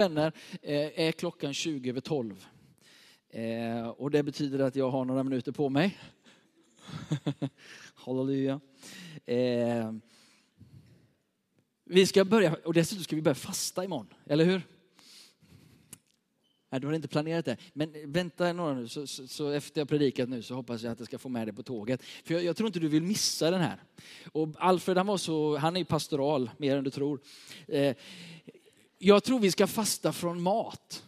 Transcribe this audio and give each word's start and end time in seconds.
vänner 0.00 0.32
eh, 0.62 1.00
är 1.06 1.12
klockan 1.12 1.54
20 1.54 1.90
över 1.90 2.00
12. 2.00 2.46
Eh, 3.30 3.88
och 3.88 4.10
det 4.10 4.22
betyder 4.22 4.58
att 4.58 4.76
jag 4.76 4.90
har 4.90 5.04
några 5.04 5.22
minuter 5.22 5.52
på 5.52 5.68
mig. 5.68 5.98
Halleluja. 7.94 8.60
Eh, 9.26 9.92
vi 11.84 12.06
ska 12.06 12.24
börja, 12.24 12.56
och 12.64 12.74
dessutom 12.74 13.04
ska 13.04 13.16
vi 13.16 13.22
börja 13.22 13.34
fasta 13.34 13.84
imorgon, 13.84 14.14
eller 14.26 14.44
hur? 14.44 14.62
Nej, 16.70 16.80
du 16.80 16.86
har 16.86 16.94
inte 16.94 17.08
planerat 17.08 17.44
det. 17.44 17.56
Men 17.72 18.12
vänta 18.12 18.52
några 18.52 18.74
nu, 18.74 18.88
så, 18.88 19.06
så, 19.06 19.28
så, 19.28 19.50
efter 19.50 19.80
jag 19.80 19.88
predikat 19.88 20.28
nu 20.28 20.42
så 20.42 20.54
hoppas 20.54 20.82
jag 20.82 20.92
att 20.92 20.98
jag 20.98 21.06
ska 21.06 21.18
få 21.18 21.28
med 21.28 21.46
dig 21.46 21.54
på 21.54 21.62
tåget. 21.62 22.02
För 22.02 22.34
jag, 22.34 22.44
jag 22.44 22.56
tror 22.56 22.66
inte 22.66 22.80
du 22.80 22.88
vill 22.88 23.02
missa 23.02 23.50
den 23.50 23.60
här. 23.60 23.82
Och 24.32 24.48
Alfred 24.58 24.96
han 24.96 25.06
var 25.06 25.16
så, 25.16 25.56
han 25.56 25.76
är 25.76 25.84
pastoral 25.84 26.50
mer 26.56 26.76
än 26.76 26.84
du 26.84 26.90
tror. 26.90 27.20
Eh, 27.68 27.96
jag 29.02 29.24
tror 29.24 29.40
vi 29.40 29.50
ska 29.50 29.66
fasta 29.66 30.12
från 30.12 30.42
mat. 30.42 31.04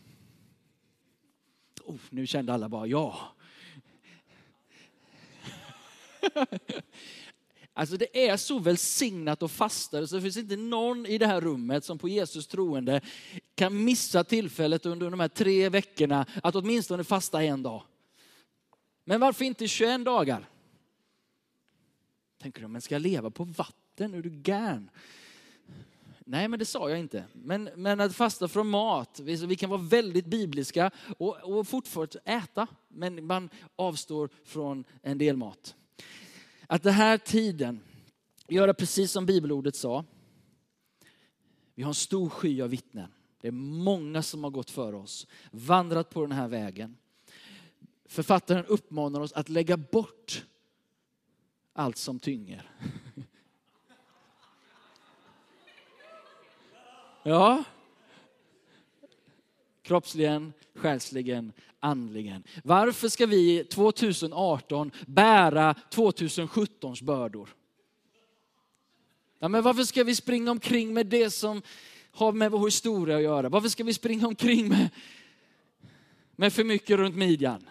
Oh, 1.84 1.98
nu 2.10 2.26
kände 2.26 2.52
alla 2.52 2.68
bara 2.68 2.86
ja. 2.86 3.18
Alltså 7.74 7.96
det 7.96 8.28
är 8.28 8.36
så 8.36 8.58
välsignat 8.58 9.42
och 9.42 9.50
fasta 9.50 10.06
så 10.06 10.16
det 10.16 10.22
finns 10.22 10.36
inte 10.36 10.56
någon 10.56 11.06
i 11.06 11.18
det 11.18 11.26
här 11.26 11.40
rummet 11.40 11.84
som 11.84 11.98
på 11.98 12.08
Jesus 12.08 12.46
troende 12.46 13.00
kan 13.54 13.84
missa 13.84 14.24
tillfället 14.24 14.86
under 14.86 15.10
de 15.10 15.20
här 15.20 15.28
tre 15.28 15.68
veckorna 15.68 16.26
att 16.42 16.54
åtminstone 16.54 17.04
fasta 17.04 17.42
en 17.42 17.62
dag. 17.62 17.82
Men 19.04 19.20
varför 19.20 19.44
inte 19.44 19.68
21 19.68 20.04
dagar? 20.04 20.48
Tänker 22.42 22.60
du, 22.62 22.68
men 22.68 22.80
ska 22.80 22.94
jag 22.94 23.02
leva 23.02 23.30
på 23.30 23.44
vatten? 23.44 24.14
Är 24.14 24.22
du 24.22 24.42
gärn? 24.44 24.90
Nej, 26.26 26.48
men 26.48 26.58
det 26.58 26.64
sa 26.64 26.90
jag 26.90 26.98
inte. 26.98 27.24
Men, 27.32 27.70
men 27.76 28.00
att 28.00 28.14
fasta 28.14 28.48
från 28.48 28.68
mat, 28.68 29.20
vi, 29.20 29.46
vi 29.46 29.56
kan 29.56 29.70
vara 29.70 29.80
väldigt 29.80 30.26
bibliska 30.26 30.90
och, 31.18 31.58
och 31.58 31.68
fortfarande 31.68 32.18
äta, 32.24 32.66
men 32.88 33.26
man 33.26 33.50
avstår 33.76 34.30
från 34.44 34.84
en 35.02 35.18
del 35.18 35.36
mat. 35.36 35.74
Att 36.66 36.82
den 36.82 36.92
här 36.92 37.18
tiden, 37.18 37.80
göra 38.48 38.74
precis 38.74 39.12
som 39.12 39.26
bibelordet 39.26 39.76
sa. 39.76 40.04
Vi 41.74 41.82
har 41.82 41.90
en 41.90 41.94
stor 41.94 42.28
sky 42.28 42.62
av 42.62 42.68
vittnen. 42.68 43.12
Det 43.40 43.48
är 43.48 43.52
många 43.52 44.22
som 44.22 44.44
har 44.44 44.50
gått 44.50 44.70
före 44.70 44.96
oss, 44.96 45.26
vandrat 45.50 46.10
på 46.10 46.20
den 46.20 46.32
här 46.32 46.48
vägen. 46.48 46.96
Författaren 48.04 48.64
uppmanar 48.66 49.20
oss 49.20 49.32
att 49.32 49.48
lägga 49.48 49.76
bort 49.76 50.44
allt 51.72 51.96
som 51.96 52.18
tynger. 52.18 52.70
Ja. 57.22 57.64
Kroppsligen, 59.82 60.52
själsligen, 60.74 61.52
andligen. 61.80 62.42
Varför 62.64 63.08
ska 63.08 63.26
vi 63.26 63.64
2018 63.64 64.90
bära 65.06 65.74
2017s 65.90 67.04
bördor? 67.04 67.48
Ja, 69.38 69.48
men 69.48 69.62
varför 69.62 69.84
ska 69.84 70.04
vi 70.04 70.14
springa 70.14 70.50
omkring 70.50 70.94
med 70.94 71.06
det 71.06 71.30
som 71.30 71.62
har 72.10 72.32
med 72.32 72.50
vår 72.50 72.66
historia 72.66 73.16
att 73.16 73.22
göra? 73.22 73.48
Varför 73.48 73.68
ska 73.68 73.84
vi 73.84 73.94
springa 73.94 74.26
omkring 74.26 74.68
med, 74.68 74.88
med 76.36 76.52
för 76.52 76.64
mycket 76.64 76.96
runt 76.96 77.16
midjan? 77.16 77.68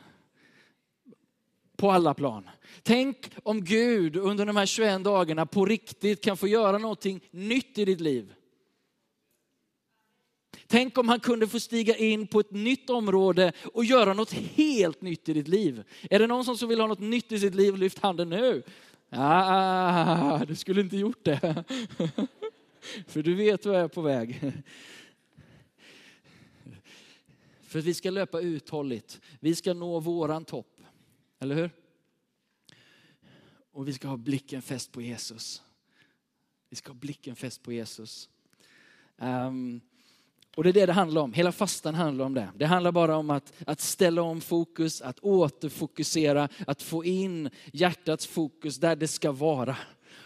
På 1.75 1.91
alla 1.91 2.13
plan. 2.13 2.49
Tänk 2.83 3.31
om 3.43 3.63
Gud 3.63 4.15
under 4.15 4.45
de 4.45 4.55
här 4.55 4.65
21 4.65 5.03
dagarna 5.03 5.45
på 5.45 5.65
riktigt 5.65 6.23
kan 6.23 6.37
få 6.37 6.47
göra 6.47 6.77
någonting 6.77 7.21
nytt 7.31 7.77
i 7.77 7.85
ditt 7.85 8.01
liv. 8.01 8.33
Tänk 10.67 10.97
om 10.97 11.09
han 11.09 11.19
kunde 11.19 11.47
få 11.47 11.59
stiga 11.59 11.95
in 11.95 12.27
på 12.27 12.39
ett 12.39 12.51
nytt 12.51 12.89
område 12.89 13.53
och 13.73 13.85
göra 13.85 14.13
något 14.13 14.31
helt 14.31 15.01
nytt 15.01 15.29
i 15.29 15.33
ditt 15.33 15.47
liv. 15.47 15.83
Är 16.09 16.19
det 16.19 16.27
någon 16.27 16.57
som 16.57 16.69
vill 16.69 16.79
ha 16.79 16.87
något 16.87 16.99
nytt 16.99 17.31
i 17.31 17.39
sitt 17.39 17.55
liv, 17.55 17.77
lyft 17.77 17.99
handen 17.99 18.29
nu. 18.29 18.63
Ah, 19.09 20.45
du 20.45 20.55
skulle 20.55 20.81
inte 20.81 20.97
gjort 20.97 21.23
det. 21.23 21.39
För 23.07 23.23
du 23.23 23.35
vet 23.35 23.65
vad 23.65 23.75
jag 23.75 23.83
är 23.83 23.87
på 23.87 24.01
väg. 24.01 24.39
För 27.61 27.81
vi 27.81 27.93
ska 27.93 28.09
löpa 28.09 28.39
uthålligt. 28.39 29.21
Vi 29.39 29.55
ska 29.55 29.73
nå 29.73 29.99
våran 29.99 30.45
topp. 30.45 30.81
Eller 31.39 31.55
hur? 31.55 31.69
Och 33.71 33.87
vi 33.87 33.93
ska 33.93 34.07
ha 34.07 34.17
blicken 34.17 34.61
fäst 34.61 34.91
på 34.91 35.01
Jesus. 35.01 35.61
Vi 36.69 36.75
ska 36.75 36.89
ha 36.89 36.95
blicken 36.95 37.35
fäst 37.35 37.63
på 37.63 37.73
Jesus. 37.73 38.29
Um, 39.17 39.81
och 40.55 40.63
det 40.63 40.69
är 40.69 40.73
det 40.73 40.85
det 40.85 40.93
handlar 40.93 41.21
om. 41.21 41.33
Hela 41.33 41.51
fastan 41.51 41.95
handlar 41.95 42.25
om 42.25 42.33
det. 42.33 42.49
Det 42.55 42.65
handlar 42.65 42.91
bara 42.91 43.17
om 43.17 43.29
att, 43.29 43.53
att 43.67 43.81
ställa 43.81 44.21
om 44.21 44.41
fokus, 44.41 45.01
att 45.01 45.19
återfokusera, 45.19 46.49
att 46.67 46.81
få 46.81 47.05
in 47.05 47.49
hjärtats 47.73 48.27
fokus 48.27 48.77
där 48.77 48.95
det 48.95 49.07
ska 49.07 49.31
vara. 49.31 49.77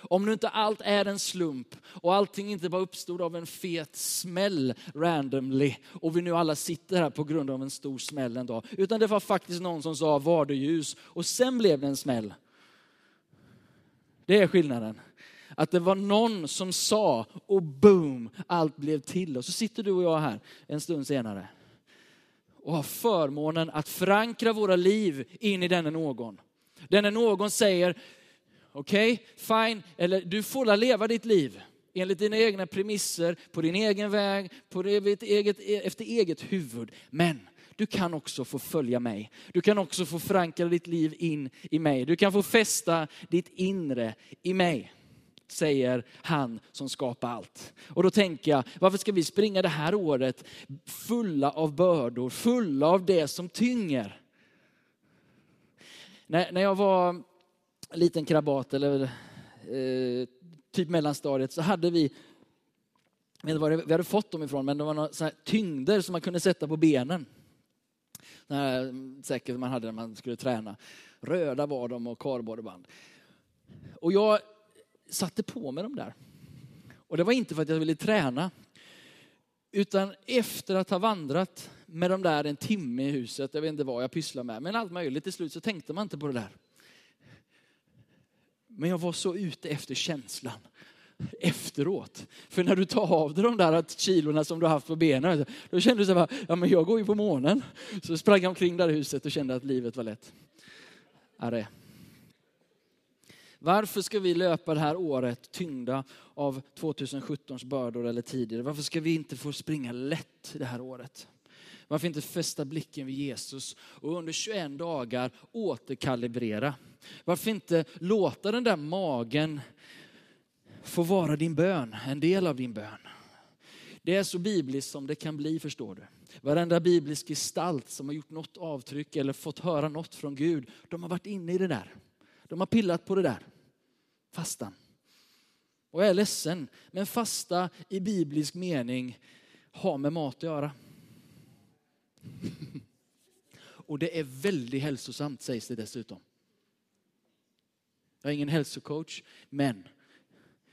Om 0.10 0.26
nu 0.26 0.34
inte 0.34 0.50
allt 0.50 0.82
är 0.82 1.06
en 1.06 1.20
slump 1.20 1.76
och 1.86 2.16
allting 2.16 2.52
inte 2.52 2.70
bara 2.70 2.82
uppstod 2.82 3.22
av 3.22 3.36
en 3.36 3.46
fet 3.46 3.96
smäll 3.96 4.74
randomly 4.94 5.76
och 5.88 6.18
vi 6.18 6.22
nu 6.22 6.36
alla 6.36 6.56
sitter 6.56 6.98
här 6.98 7.10
på 7.10 7.24
grund 7.24 7.50
av 7.50 7.64
en 7.64 7.70
stor 7.70 7.98
smäll 7.98 8.38
en 8.38 8.46
dag. 8.46 8.66
Utan 8.72 9.00
det 9.00 9.08
var 9.08 9.20
faktiskt 9.20 9.62
någon 9.62 9.84
som 9.84 9.96
sa 9.96 10.20
var 10.20 10.46
det 10.46 10.56
ljus 10.56 10.98
och 11.00 11.26
sen 11.26 11.58
blev 11.58 11.80
det 11.80 11.88
en 11.88 11.98
smäll. 11.98 12.34
Det 14.26 14.42
är 14.42 14.48
skillnaden. 14.48 15.00
Att 15.56 15.72
det 15.72 15.80
var 15.80 15.96
någon 15.96 16.48
som 16.48 16.74
sa 16.74 17.26
och 17.46 17.64
boom, 17.64 18.30
allt 18.48 18.78
blev 18.78 19.00
till. 19.00 19.38
Och 19.38 19.46
så 19.46 19.52
sitter 19.52 19.84
du 19.84 19.92
och 19.92 20.04
jag 20.04 20.20
här 20.20 20.40
en 20.68 20.82
stund 20.82 21.08
senare 21.08 21.48
och 22.66 22.74
har 22.74 22.84
förmånen 22.84 23.70
att 23.70 23.90
förankra 23.90 24.54
våra 24.54 24.76
liv 24.76 25.28
in 25.40 25.64
i 25.64 25.68
denna 25.68 25.90
någon. 25.90 26.42
Denne 26.90 27.12
någon 27.12 27.52
säger, 27.52 27.98
okej, 28.72 29.14
okay, 29.14 29.26
fine, 29.36 29.84
eller 29.98 30.22
du 30.22 30.44
får 30.44 30.78
leva 30.78 31.08
ditt 31.08 31.26
liv 31.26 31.62
enligt 31.94 32.20
dina 32.20 32.38
egna 32.38 32.68
premisser, 32.68 33.36
på 33.52 33.62
din 33.62 33.76
egen 33.76 34.12
väg, 34.12 34.52
på 34.70 34.82
ditt 34.82 35.24
eget, 35.24 35.60
efter 35.60 36.06
eget 36.06 36.42
huvud. 36.42 36.92
Men 37.10 37.40
du 37.76 37.86
kan 37.86 38.14
också 38.14 38.46
få 38.46 38.60
följa 38.60 39.00
mig. 39.00 39.32
Du 39.54 39.62
kan 39.62 39.78
också 39.78 40.06
få 40.06 40.20
förankra 40.20 40.66
ditt 40.66 40.88
liv 40.88 41.16
in 41.20 41.50
i 41.72 41.80
mig. 41.80 42.06
Du 42.06 42.16
kan 42.16 42.32
få 42.32 42.44
fästa 42.44 43.08
ditt 43.30 43.48
inre 43.56 44.16
i 44.42 44.54
mig 44.54 44.94
säger 45.48 46.06
han 46.22 46.60
som 46.72 46.90
skapar 46.90 47.30
allt. 47.30 47.74
Och 47.90 48.04
då 48.04 48.10
tänker 48.10 48.52
jag, 48.52 48.64
varför 48.80 48.98
ska 48.98 49.12
vi 49.12 49.24
springa 49.24 49.62
det 49.62 49.68
här 49.68 49.96
året 49.96 50.44
fulla 50.86 51.52
av 51.52 51.76
bördor, 51.76 52.30
fulla 52.30 52.88
av 52.88 53.06
det 53.06 53.28
som 53.28 53.50
tynger? 53.50 54.22
När, 56.28 56.52
när 56.52 56.62
jag 56.62 56.76
var 56.76 57.24
liten 57.94 58.26
krabat 58.26 58.74
eller 58.74 59.02
eh, 59.02 60.28
typ 60.72 60.90
mellanstadiet 60.90 61.52
så 61.52 61.62
hade 61.62 61.90
vi 61.90 62.12
jag 63.42 63.48
vet 63.48 63.56
inte 63.56 63.62
var 63.62 63.86
vi 63.86 63.92
hade 63.92 64.04
fått 64.04 64.32
dem 64.32 64.44
ifrån, 64.44 64.66
men 64.66 64.78
det 64.78 64.84
var 64.84 64.94
några 64.94 65.32
tyngder 65.44 66.02
som 66.02 66.12
man 66.12 66.22
kunde 66.22 66.40
sätta 66.40 66.68
på 66.68 66.78
benen. 66.78 67.26
Här, 68.50 68.82
mm, 68.82 69.24
säkert 69.24 69.58
man 69.58 69.72
hade 69.72 69.86
när 69.88 69.92
man 69.92 70.16
skulle 70.16 70.36
träna. 70.36 70.78
Röda 71.22 71.66
var 71.66 71.88
de 71.88 72.08
och 72.08 72.20
kardborreband. 72.20 72.88
Och 74.02 74.14
jag 74.14 74.40
satte 75.10 75.44
på 75.44 75.72
mig 75.72 75.84
dem 75.84 75.96
där. 75.96 76.14
Och 77.08 77.18
det 77.18 77.24
var 77.24 77.34
inte 77.34 77.56
för 77.56 77.62
att 77.62 77.70
jag 77.70 77.80
ville 77.80 77.96
träna, 77.96 78.52
utan 79.72 80.14
efter 80.26 80.76
att 80.76 80.90
ha 80.90 80.98
vandrat 80.98 81.70
med 81.86 82.12
de 82.12 82.22
där 82.22 82.44
en 82.44 82.56
timme 82.56 83.08
i 83.08 83.12
huset, 83.12 83.54
jag 83.54 83.62
vet 83.62 83.70
inte 83.70 83.84
vad 83.84 84.04
jag 84.04 84.12
pysslar 84.12 84.44
med, 84.44 84.62
men 84.62 84.76
allt 84.76 84.92
möjligt, 84.92 85.24
till 85.24 85.34
slut 85.34 85.54
så 85.54 85.62
tänkte 85.62 85.94
man 85.94 86.04
inte 86.04 86.18
på 86.18 86.28
det 86.28 86.34
där. 86.34 86.50
Men 88.68 88.90
jag 88.90 88.98
var 88.98 89.14
så 89.14 89.36
ute 89.36 89.70
efter 89.70 89.96
känslan 89.96 90.60
efteråt. 91.42 92.28
För 92.50 92.64
när 92.64 92.76
du 92.76 92.86
tar 92.86 93.14
av 93.14 93.34
dig 93.34 93.44
de 93.44 93.58
där 93.58 93.84
kilorna 93.98 94.44
som 94.44 94.60
du 94.60 94.66
har 94.66 94.74
haft 94.74 94.88
på 94.88 94.96
benen, 94.96 95.46
då 95.70 95.80
kände 95.80 96.02
du 96.02 96.06
så 96.06 96.14
här, 96.14 96.30
ja 96.48 96.56
men 96.56 96.70
jag 96.70 96.86
går 96.86 97.00
ju 97.00 97.06
på 97.06 97.16
månen. 97.16 97.64
Så 98.04 98.18
sprang 98.18 98.42
jag 98.42 98.50
omkring 98.50 98.78
där 98.78 98.90
i 98.90 98.94
huset 98.94 99.26
och 99.26 99.32
kände 99.32 99.56
att 99.56 99.64
livet 99.64 99.96
var 99.96 100.04
lätt. 100.04 100.34
Arre. 101.38 101.68
Varför 103.66 104.02
ska 104.02 104.20
vi 104.20 104.34
löpa 104.34 104.74
det 104.74 104.80
här 104.80 104.96
året 104.96 105.52
tyngda 105.52 106.04
av 106.34 106.62
2017s 106.80 107.66
bördor 107.66 108.08
eller 108.08 108.22
tidigare? 108.22 108.64
Varför 108.64 108.82
ska 108.82 109.02
vi 109.02 109.16
inte 109.16 109.38
få 109.38 109.54
springa 109.54 109.92
lätt 109.92 110.54
det 110.54 110.66
här 110.66 110.82
året? 110.82 111.28
Varför 111.88 112.08
inte 112.08 112.22
fästa 112.22 112.66
blicken 112.66 113.06
vid 113.06 113.16
Jesus 113.16 113.76
och 113.80 114.18
under 114.18 114.34
21 114.34 114.78
dagar 114.78 115.32
återkalibrera? 115.52 116.76
Varför 117.24 117.52
inte 117.52 117.86
låta 117.94 118.52
den 118.52 118.64
där 118.64 118.76
magen 118.76 119.62
få 120.84 121.04
vara 121.04 121.36
din 121.36 121.56
bön, 121.56 121.96
en 122.08 122.20
del 122.20 122.48
av 122.48 122.56
din 122.56 122.74
bön? 122.74 123.00
Det 124.02 124.16
är 124.16 124.24
så 124.24 124.40
bibliskt 124.40 124.92
som 124.92 125.08
det 125.08 125.16
kan 125.16 125.38
bli 125.38 125.60
förstår 125.60 125.96
du. 125.96 126.04
Varenda 126.42 126.80
biblisk 126.80 127.28
gestalt 127.28 127.90
som 127.90 128.08
har 128.08 128.14
gjort 128.14 128.30
något 128.30 128.58
avtryck 128.58 129.16
eller 129.16 129.34
fått 129.34 129.60
höra 129.60 129.90
något 129.90 130.16
från 130.16 130.36
Gud, 130.36 130.70
de 130.90 131.04
har 131.04 131.10
varit 131.10 131.26
inne 131.26 131.54
i 131.54 131.58
det 131.58 131.68
där. 131.68 131.96
De 132.50 132.60
har 132.60 132.68
pillat 132.68 133.06
på 133.06 133.16
det 133.16 133.22
där. 133.22 133.48
Fastan. 134.36 134.74
Och 135.92 136.02
jag 136.02 136.10
är 136.10 136.14
ledsen, 136.14 136.68
men 136.92 137.06
fasta 137.06 137.70
i 137.90 138.00
biblisk 138.00 138.54
mening 138.54 139.20
har 139.72 139.98
med 139.98 140.14
mat 140.14 140.36
att 140.36 140.44
göra. 140.44 140.72
Och 143.88 144.00
det 144.00 144.20
är 144.20 144.24
väldigt 144.24 144.82
hälsosamt 144.82 145.42
sägs 145.42 145.68
det 145.68 145.76
dessutom. 145.76 146.20
Jag 148.22 148.30
är 148.30 148.36
ingen 148.36 148.50
hälsocoach, 148.50 149.24
men 149.50 149.88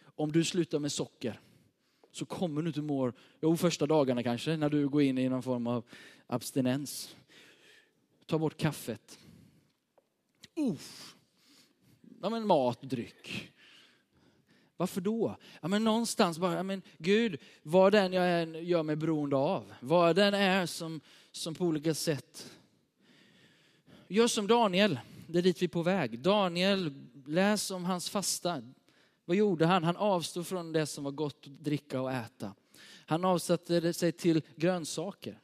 om 0.03 0.33
du 0.33 0.45
slutar 0.45 0.79
med 0.79 0.93
socker 0.93 1.41
så 2.13 2.27
kommer 2.27 2.63
du 2.63 2.69
inte 2.69 2.83
må, 2.83 3.13
jo 3.41 3.57
första 3.57 3.87
dagarna 3.87 4.23
kanske, 4.23 4.57
när 4.57 4.69
du 4.69 4.89
går 4.89 5.03
in 5.03 5.19
i 5.19 5.29
någon 5.29 5.43
form 5.43 5.67
av 5.67 5.85
abstinens. 6.27 7.17
Ta 8.27 8.39
bort 8.39 8.57
kaffet. 8.57 9.19
Uff. 10.57 11.17
Ja, 12.23 12.31
men 12.31 12.47
mat, 12.47 12.83
dryck. 12.83 13.53
Varför 14.77 15.01
då? 15.01 15.37
Ja, 15.61 15.69
men 15.69 15.85
någonstans 15.85 16.39
bara, 16.39 16.55
ja, 16.55 16.63
men 16.63 16.83
Gud, 16.99 17.41
vad 17.63 17.93
den 17.93 18.13
jag 18.13 18.43
än 18.43 18.65
gör 18.65 18.83
mig 18.83 18.97
beroende 18.97 19.37
av, 19.37 19.73
vad 19.81 20.17
den 20.17 20.35
är 20.35 20.67
som, 20.67 21.01
som 21.33 21.55
på 21.55 21.65
olika 21.65 21.95
sätt 21.95 22.51
Gör 24.09 24.27
som 24.27 24.47
Daniel, 24.47 25.01
det 25.27 25.39
är 25.39 25.43
dit 25.43 25.63
vi 25.63 25.67
är 25.67 25.69
på 25.69 25.83
väg. 25.83 26.19
Daniel, 26.19 26.93
läs 27.27 27.71
om 27.71 27.85
hans 27.85 28.11
fasta. 28.11 28.63
Vad 29.25 29.37
gjorde 29.37 29.67
han? 29.67 29.85
Han 29.85 29.97
avstod 29.97 30.47
från 30.47 30.73
det 30.73 30.87
som 30.87 31.05
var 31.05 31.11
gott 31.11 31.47
att 31.47 31.65
dricka 31.65 32.01
och 32.01 32.13
äta. 32.13 32.55
Han 33.07 33.25
avsatte 33.25 33.93
sig 33.93 34.13
till 34.13 34.43
grönsaker. 34.57 35.39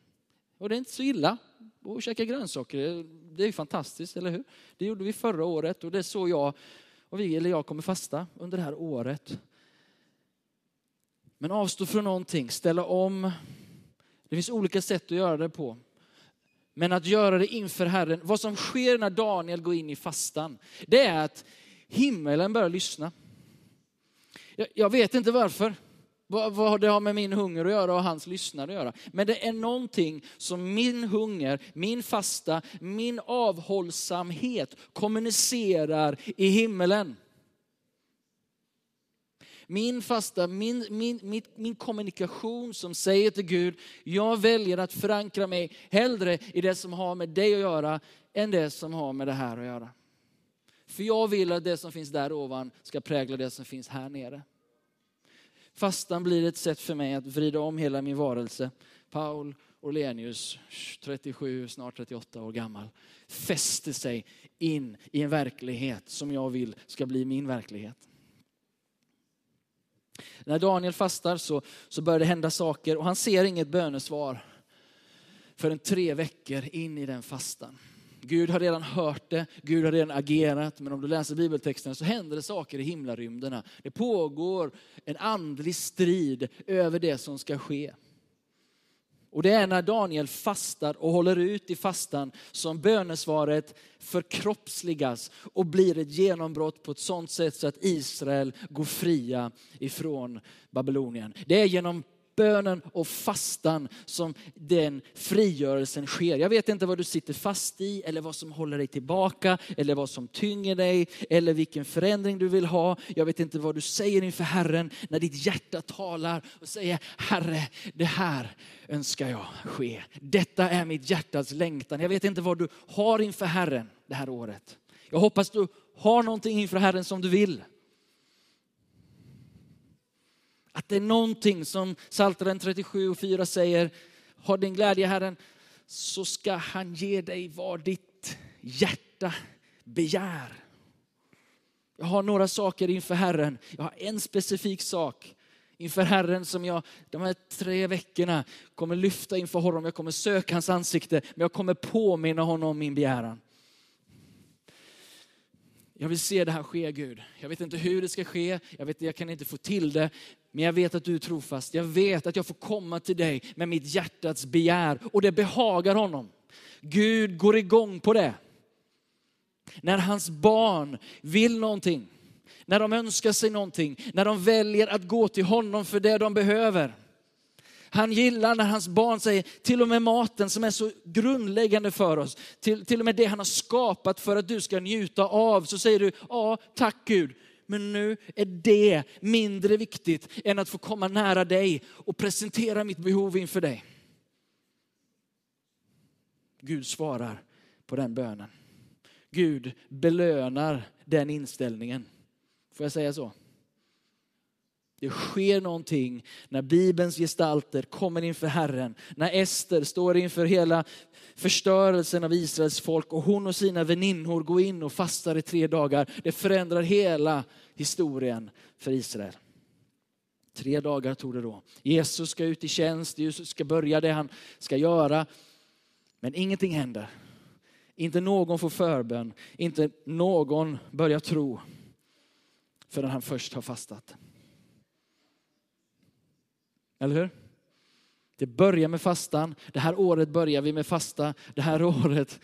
Och 0.58 0.68
det 0.68 0.74
är 0.74 0.78
inte 0.78 0.92
så 0.92 1.02
illa 1.02 1.38
och 1.82 2.02
käka 2.02 2.24
grönsaker. 2.24 3.04
Det 3.36 3.44
är 3.44 3.52
fantastiskt, 3.52 4.16
eller 4.16 4.30
hur? 4.30 4.44
Det 4.76 4.84
gjorde 4.84 5.04
vi 5.04 5.12
förra 5.12 5.44
året 5.44 5.84
och 5.84 5.90
det 5.90 5.98
är 5.98 6.02
så 6.02 6.28
jag 6.28 6.54
och 7.08 7.20
vi, 7.20 7.36
eller 7.36 7.50
jag 7.50 7.66
kommer 7.66 7.82
fasta 7.82 8.26
under 8.34 8.58
det 8.58 8.64
här 8.64 8.74
året. 8.74 9.38
Men 11.38 11.50
avstå 11.50 11.86
från 11.86 12.04
någonting, 12.04 12.50
ställa 12.50 12.84
om. 12.84 13.32
Det 14.28 14.36
finns 14.36 14.50
olika 14.50 14.82
sätt 14.82 15.04
att 15.04 15.10
göra 15.10 15.36
det 15.36 15.48
på. 15.48 15.76
Men 16.74 16.92
att 16.92 17.06
göra 17.06 17.38
det 17.38 17.46
inför 17.46 17.86
Herren. 17.86 18.20
Vad 18.22 18.40
som 18.40 18.56
sker 18.56 18.98
när 18.98 19.10
Daniel 19.10 19.60
går 19.60 19.74
in 19.74 19.90
i 19.90 19.96
fastan, 19.96 20.58
det 20.86 21.06
är 21.06 21.24
att 21.24 21.44
himmelen 21.88 22.52
börjar 22.52 22.68
lyssna. 22.68 23.12
Jag 24.74 24.90
vet 24.90 25.14
inte 25.14 25.30
varför. 25.30 25.74
Vad 26.30 26.80
det 26.80 26.88
har 26.88 27.00
med 27.00 27.14
min 27.14 27.32
hunger 27.32 27.64
att 27.64 27.70
göra 27.70 27.94
och 27.94 28.02
hans 28.02 28.26
lyssnare 28.26 28.70
att 28.70 28.74
göra. 28.74 28.92
Men 29.12 29.26
det 29.26 29.46
är 29.46 29.52
någonting 29.52 30.24
som 30.36 30.74
min 30.74 31.04
hunger, 31.04 31.58
min 31.72 32.02
fasta, 32.02 32.62
min 32.80 33.20
avhållsamhet 33.26 34.76
kommunicerar 34.92 36.18
i 36.36 36.48
himmelen. 36.48 37.16
Min 39.66 40.02
fasta, 40.02 40.46
min, 40.46 40.86
min, 40.90 41.20
min, 41.22 41.42
min 41.56 41.74
kommunikation 41.74 42.74
som 42.74 42.94
säger 42.94 43.30
till 43.30 43.46
Gud, 43.46 43.78
jag 44.04 44.36
väljer 44.36 44.78
att 44.78 44.92
förankra 44.92 45.46
mig 45.46 45.76
hellre 45.90 46.38
i 46.54 46.60
det 46.60 46.74
som 46.74 46.92
har 46.92 47.14
med 47.14 47.28
dig 47.28 47.54
att 47.54 47.60
göra, 47.60 48.00
än 48.32 48.50
det 48.50 48.70
som 48.70 48.94
har 48.94 49.12
med 49.12 49.26
det 49.26 49.32
här 49.32 49.58
att 49.58 49.64
göra. 49.64 49.88
För 50.86 51.02
jag 51.02 51.28
vill 51.28 51.52
att 51.52 51.64
det 51.64 51.76
som 51.76 51.92
finns 51.92 52.08
där 52.08 52.32
ovan 52.32 52.70
ska 52.82 53.00
prägla 53.00 53.36
det 53.36 53.50
som 53.50 53.64
finns 53.64 53.88
här 53.88 54.08
nere. 54.08 54.42
Fastan 55.78 56.22
blir 56.22 56.44
ett 56.44 56.56
sätt 56.56 56.80
för 56.80 56.94
mig 56.94 57.14
att 57.14 57.26
vrida 57.26 57.60
om 57.60 57.78
hela 57.78 58.02
min 58.02 58.16
varelse. 58.16 58.70
Paul 59.10 59.54
Orlenius, 59.80 60.58
37, 61.00 61.68
snart 61.68 61.96
38 61.96 62.42
år 62.42 62.52
gammal, 62.52 62.88
fäster 63.28 63.92
sig 63.92 64.24
in 64.58 64.96
i 65.12 65.22
en 65.22 65.30
verklighet 65.30 66.08
som 66.08 66.32
jag 66.32 66.50
vill 66.50 66.74
ska 66.86 67.06
bli 67.06 67.24
min 67.24 67.46
verklighet. 67.46 68.08
När 70.44 70.58
Daniel 70.58 70.92
fastar 70.92 71.36
så, 71.36 71.62
så 71.88 72.02
börjar 72.02 72.18
det 72.18 72.24
hända 72.24 72.50
saker 72.50 72.96
och 72.96 73.04
han 73.04 73.16
ser 73.16 73.44
inget 73.44 73.68
bönesvar 73.68 74.44
förrän 75.56 75.78
tre 75.78 76.14
veckor 76.14 76.64
in 76.72 76.98
i 76.98 77.06
den 77.06 77.22
fastan. 77.22 77.78
Gud 78.28 78.50
har 78.50 78.60
redan 78.60 78.82
hört 78.82 79.30
det, 79.30 79.46
Gud 79.62 79.84
har 79.84 79.92
redan 79.92 80.10
agerat, 80.10 80.80
men 80.80 80.92
om 80.92 81.00
du 81.00 81.08
läser 81.08 81.34
bibeltexten 81.34 81.94
så 81.94 82.04
händer 82.04 82.36
det 82.36 82.42
saker 82.42 82.78
i 82.78 82.82
himlarymderna. 82.82 83.62
Det 83.82 83.90
pågår 83.90 84.70
en 85.04 85.16
andlig 85.16 85.76
strid 85.76 86.48
över 86.66 86.98
det 86.98 87.18
som 87.18 87.38
ska 87.38 87.58
ske. 87.58 87.92
Och 89.30 89.42
det 89.42 89.50
är 89.50 89.66
när 89.66 89.82
Daniel 89.82 90.28
fastar 90.28 90.96
och 90.96 91.12
håller 91.12 91.36
ut 91.36 91.70
i 91.70 91.76
fastan 91.76 92.32
som 92.52 92.80
bönesvaret 92.80 93.78
förkroppsligas 93.98 95.30
och 95.52 95.66
blir 95.66 95.98
ett 95.98 96.10
genombrott 96.10 96.82
på 96.82 96.90
ett 96.90 96.98
sånt 96.98 97.30
sätt 97.30 97.54
så 97.54 97.66
att 97.66 97.84
Israel 97.84 98.52
går 98.68 98.84
fria 98.84 99.50
ifrån 99.78 100.40
Babylonien. 100.70 101.34
Det 101.46 101.60
är 101.60 101.66
genom 101.66 102.02
bönen 102.38 102.82
och 102.92 103.06
fastan 103.06 103.88
som 104.04 104.34
den 104.54 105.02
frigörelsen 105.14 106.06
sker. 106.06 106.36
Jag 106.36 106.48
vet 106.48 106.68
inte 106.68 106.86
vad 106.86 106.98
du 106.98 107.04
sitter 107.04 107.32
fast 107.32 107.80
i 107.80 108.02
eller 108.02 108.20
vad 108.20 108.34
som 108.34 108.52
håller 108.52 108.78
dig 108.78 108.86
tillbaka 108.86 109.58
eller 109.76 109.94
vad 109.94 110.10
som 110.10 110.28
tynger 110.28 110.74
dig 110.74 111.08
eller 111.30 111.54
vilken 111.54 111.84
förändring 111.84 112.38
du 112.38 112.48
vill 112.48 112.64
ha. 112.64 112.96
Jag 113.16 113.24
vet 113.24 113.40
inte 113.40 113.58
vad 113.58 113.74
du 113.74 113.80
säger 113.80 114.22
inför 114.22 114.44
Herren 114.44 114.90
när 115.08 115.20
ditt 115.20 115.46
hjärta 115.46 115.82
talar 115.82 116.42
och 116.60 116.68
säger 116.68 116.98
Herre, 117.16 117.68
det 117.94 118.04
här 118.04 118.56
önskar 118.88 119.28
jag 119.28 119.46
ske. 119.64 120.02
Detta 120.20 120.70
är 120.70 120.84
mitt 120.84 121.10
hjärtas 121.10 121.52
längtan. 121.52 122.00
Jag 122.00 122.08
vet 122.08 122.24
inte 122.24 122.40
vad 122.40 122.58
du 122.58 122.68
har 122.86 123.18
inför 123.18 123.46
Herren 123.46 123.90
det 124.06 124.14
här 124.14 124.28
året. 124.28 124.78
Jag 125.10 125.18
hoppas 125.18 125.50
du 125.50 125.66
har 125.96 126.22
någonting 126.22 126.60
inför 126.60 126.76
Herren 126.78 127.04
som 127.04 127.20
du 127.20 127.28
vill. 127.28 127.62
Att 130.78 130.88
det 130.88 130.96
är 130.96 131.00
någonting 131.00 131.64
som 131.64 131.94
Psaltaren 132.10 132.58
37 132.58 133.08
och 133.08 133.18
4 133.18 133.46
säger, 133.46 133.90
har 134.36 134.58
din 134.58 134.74
glädje 134.74 135.06
Herren, 135.06 135.36
så 135.86 136.24
ska 136.24 136.52
han 136.52 136.94
ge 136.94 137.22
dig 137.22 137.48
vad 137.48 137.84
ditt 137.84 138.38
hjärta 138.60 139.34
begär. 139.84 140.52
Jag 141.96 142.06
har 142.06 142.22
några 142.22 142.48
saker 142.48 142.90
inför 142.90 143.14
Herren. 143.14 143.58
Jag 143.76 143.84
har 143.84 143.94
en 143.96 144.20
specifik 144.20 144.82
sak 144.82 145.34
inför 145.76 146.02
Herren 146.02 146.44
som 146.44 146.64
jag 146.64 146.82
de 147.10 147.22
här 147.22 147.34
tre 147.58 147.86
veckorna 147.86 148.44
kommer 148.74 148.96
lyfta 148.96 149.38
inför 149.38 149.58
honom. 149.58 149.84
Jag 149.84 149.94
kommer 149.94 150.10
söka 150.10 150.54
hans 150.54 150.68
ansikte, 150.68 151.20
men 151.34 151.40
jag 151.40 151.52
kommer 151.52 151.74
påminna 151.74 152.42
honom 152.42 152.68
om 152.68 152.78
min 152.78 152.94
begäran. 152.94 153.40
Jag 156.00 156.08
vill 156.08 156.18
se 156.18 156.44
det 156.44 156.52
här 156.52 156.62
ske 156.62 156.92
Gud. 156.92 157.22
Jag 157.40 157.48
vet 157.48 157.60
inte 157.60 157.76
hur 157.76 158.02
det 158.02 158.08
ska 158.08 158.24
ske, 158.24 158.60
jag, 158.78 158.86
vet, 158.86 159.02
jag 159.02 159.16
kan 159.16 159.30
inte 159.30 159.44
få 159.44 159.56
till 159.56 159.92
det, 159.92 160.10
men 160.50 160.64
jag 160.64 160.72
vet 160.72 160.94
att 160.94 161.04
du 161.04 161.14
är 161.14 161.18
trofast. 161.18 161.74
Jag 161.74 161.84
vet 161.84 162.26
att 162.26 162.36
jag 162.36 162.46
får 162.46 162.54
komma 162.54 163.00
till 163.00 163.16
dig 163.16 163.42
med 163.54 163.68
mitt 163.68 163.94
hjärtats 163.94 164.46
begär 164.46 164.98
och 165.12 165.22
det 165.22 165.32
behagar 165.32 165.94
honom. 165.94 166.28
Gud 166.80 167.38
går 167.38 167.56
igång 167.56 168.00
på 168.00 168.12
det. 168.12 168.34
När 169.82 169.98
hans 169.98 170.30
barn 170.30 170.98
vill 171.20 171.58
någonting, 171.58 172.06
när 172.66 172.80
de 172.80 172.92
önskar 172.92 173.32
sig 173.32 173.50
någonting, 173.50 173.96
när 174.14 174.24
de 174.24 174.44
väljer 174.44 174.86
att 174.86 175.08
gå 175.08 175.28
till 175.28 175.44
honom 175.44 175.84
för 175.84 176.00
det 176.00 176.18
de 176.18 176.34
behöver. 176.34 176.94
Han 177.90 178.12
gillar 178.12 178.54
när 178.54 178.64
hans 178.64 178.88
barn 178.88 179.20
säger, 179.20 179.42
till 179.62 179.82
och 179.82 179.88
med 179.88 180.02
maten 180.02 180.50
som 180.50 180.64
är 180.64 180.70
så 180.70 180.90
grundläggande 181.04 181.90
för 181.90 182.16
oss, 182.16 182.36
till, 182.60 182.86
till 182.86 183.00
och 183.00 183.04
med 183.04 183.16
det 183.16 183.24
han 183.24 183.38
har 183.38 183.44
skapat 183.44 184.20
för 184.20 184.36
att 184.36 184.48
du 184.48 184.60
ska 184.60 184.80
njuta 184.80 185.24
av, 185.24 185.62
så 185.62 185.78
säger 185.78 185.98
du, 185.98 186.12
ja 186.28 186.58
tack 186.74 186.96
Gud, 187.04 187.34
men 187.66 187.92
nu 187.92 188.16
är 188.34 188.44
det 188.44 189.02
mindre 189.20 189.76
viktigt 189.76 190.28
än 190.44 190.58
att 190.58 190.68
få 190.68 190.78
komma 190.78 191.08
nära 191.08 191.44
dig 191.44 191.82
och 191.86 192.16
presentera 192.16 192.84
mitt 192.84 192.98
behov 192.98 193.36
inför 193.36 193.60
dig. 193.60 193.84
Gud 196.60 196.86
svarar 196.86 197.42
på 197.86 197.96
den 197.96 198.14
bönen. 198.14 198.50
Gud 199.30 199.72
belönar 199.88 200.90
den 201.04 201.30
inställningen. 201.30 202.04
Får 202.74 202.84
jag 202.84 202.92
säga 202.92 203.12
så? 203.12 203.32
Det 205.00 205.10
sker 205.10 205.60
någonting 205.60 206.24
när 206.48 206.62
Bibelns 206.62 207.16
gestalter 207.16 207.82
kommer 207.82 208.22
inför 208.22 208.46
Herren. 208.46 208.94
När 209.16 209.30
Ester 209.32 209.84
står 209.84 210.16
inför 210.16 210.44
hela 210.44 210.84
förstörelsen 211.36 212.24
av 212.24 212.32
Israels 212.32 212.80
folk 212.80 213.12
och 213.12 213.22
hon 213.22 213.46
och 213.46 213.56
sina 213.56 213.84
väninnor 213.84 214.42
går 214.42 214.60
in 214.60 214.82
och 214.82 214.92
fastar 214.92 215.36
i 215.36 215.42
tre 215.42 215.66
dagar. 215.66 216.10
Det 216.24 216.32
förändrar 216.32 216.82
hela 216.82 217.44
historien 217.74 218.50
för 218.78 218.90
Israel. 218.90 219.36
Tre 220.54 220.80
dagar 220.80 221.14
tog 221.14 221.34
det 221.34 221.42
då. 221.42 221.62
Jesus 221.82 222.30
ska 222.30 222.44
ut 222.44 222.64
i 222.64 222.68
tjänst, 222.68 223.18
Jesus 223.18 223.48
ska 223.48 223.64
börja 223.64 224.00
det 224.00 224.12
han 224.12 224.28
ska 224.58 224.76
göra. 224.76 225.26
Men 226.20 226.34
ingenting 226.34 226.72
händer. 226.72 227.10
Inte 227.96 228.20
någon 228.20 228.58
får 228.58 228.70
förbön, 228.70 229.32
inte 229.56 229.90
någon 230.06 230.78
börjar 230.90 231.20
tro 231.20 231.60
förrän 232.88 233.10
han 233.10 233.22
först 233.22 233.54
har 233.54 233.62
fastat. 233.62 234.14
Eller 236.98 237.14
hur? 237.14 237.30
Det 238.36 238.46
börjar 238.46 238.88
med 238.88 239.00
fastan. 239.00 239.54
Det 239.72 239.80
här 239.80 240.00
året 240.00 240.28
börjar 240.28 240.62
vi 240.62 240.72
med 240.72 240.86
fasta. 240.86 241.34
Det 241.54 241.62
här 241.62 241.82
året 242.04 242.40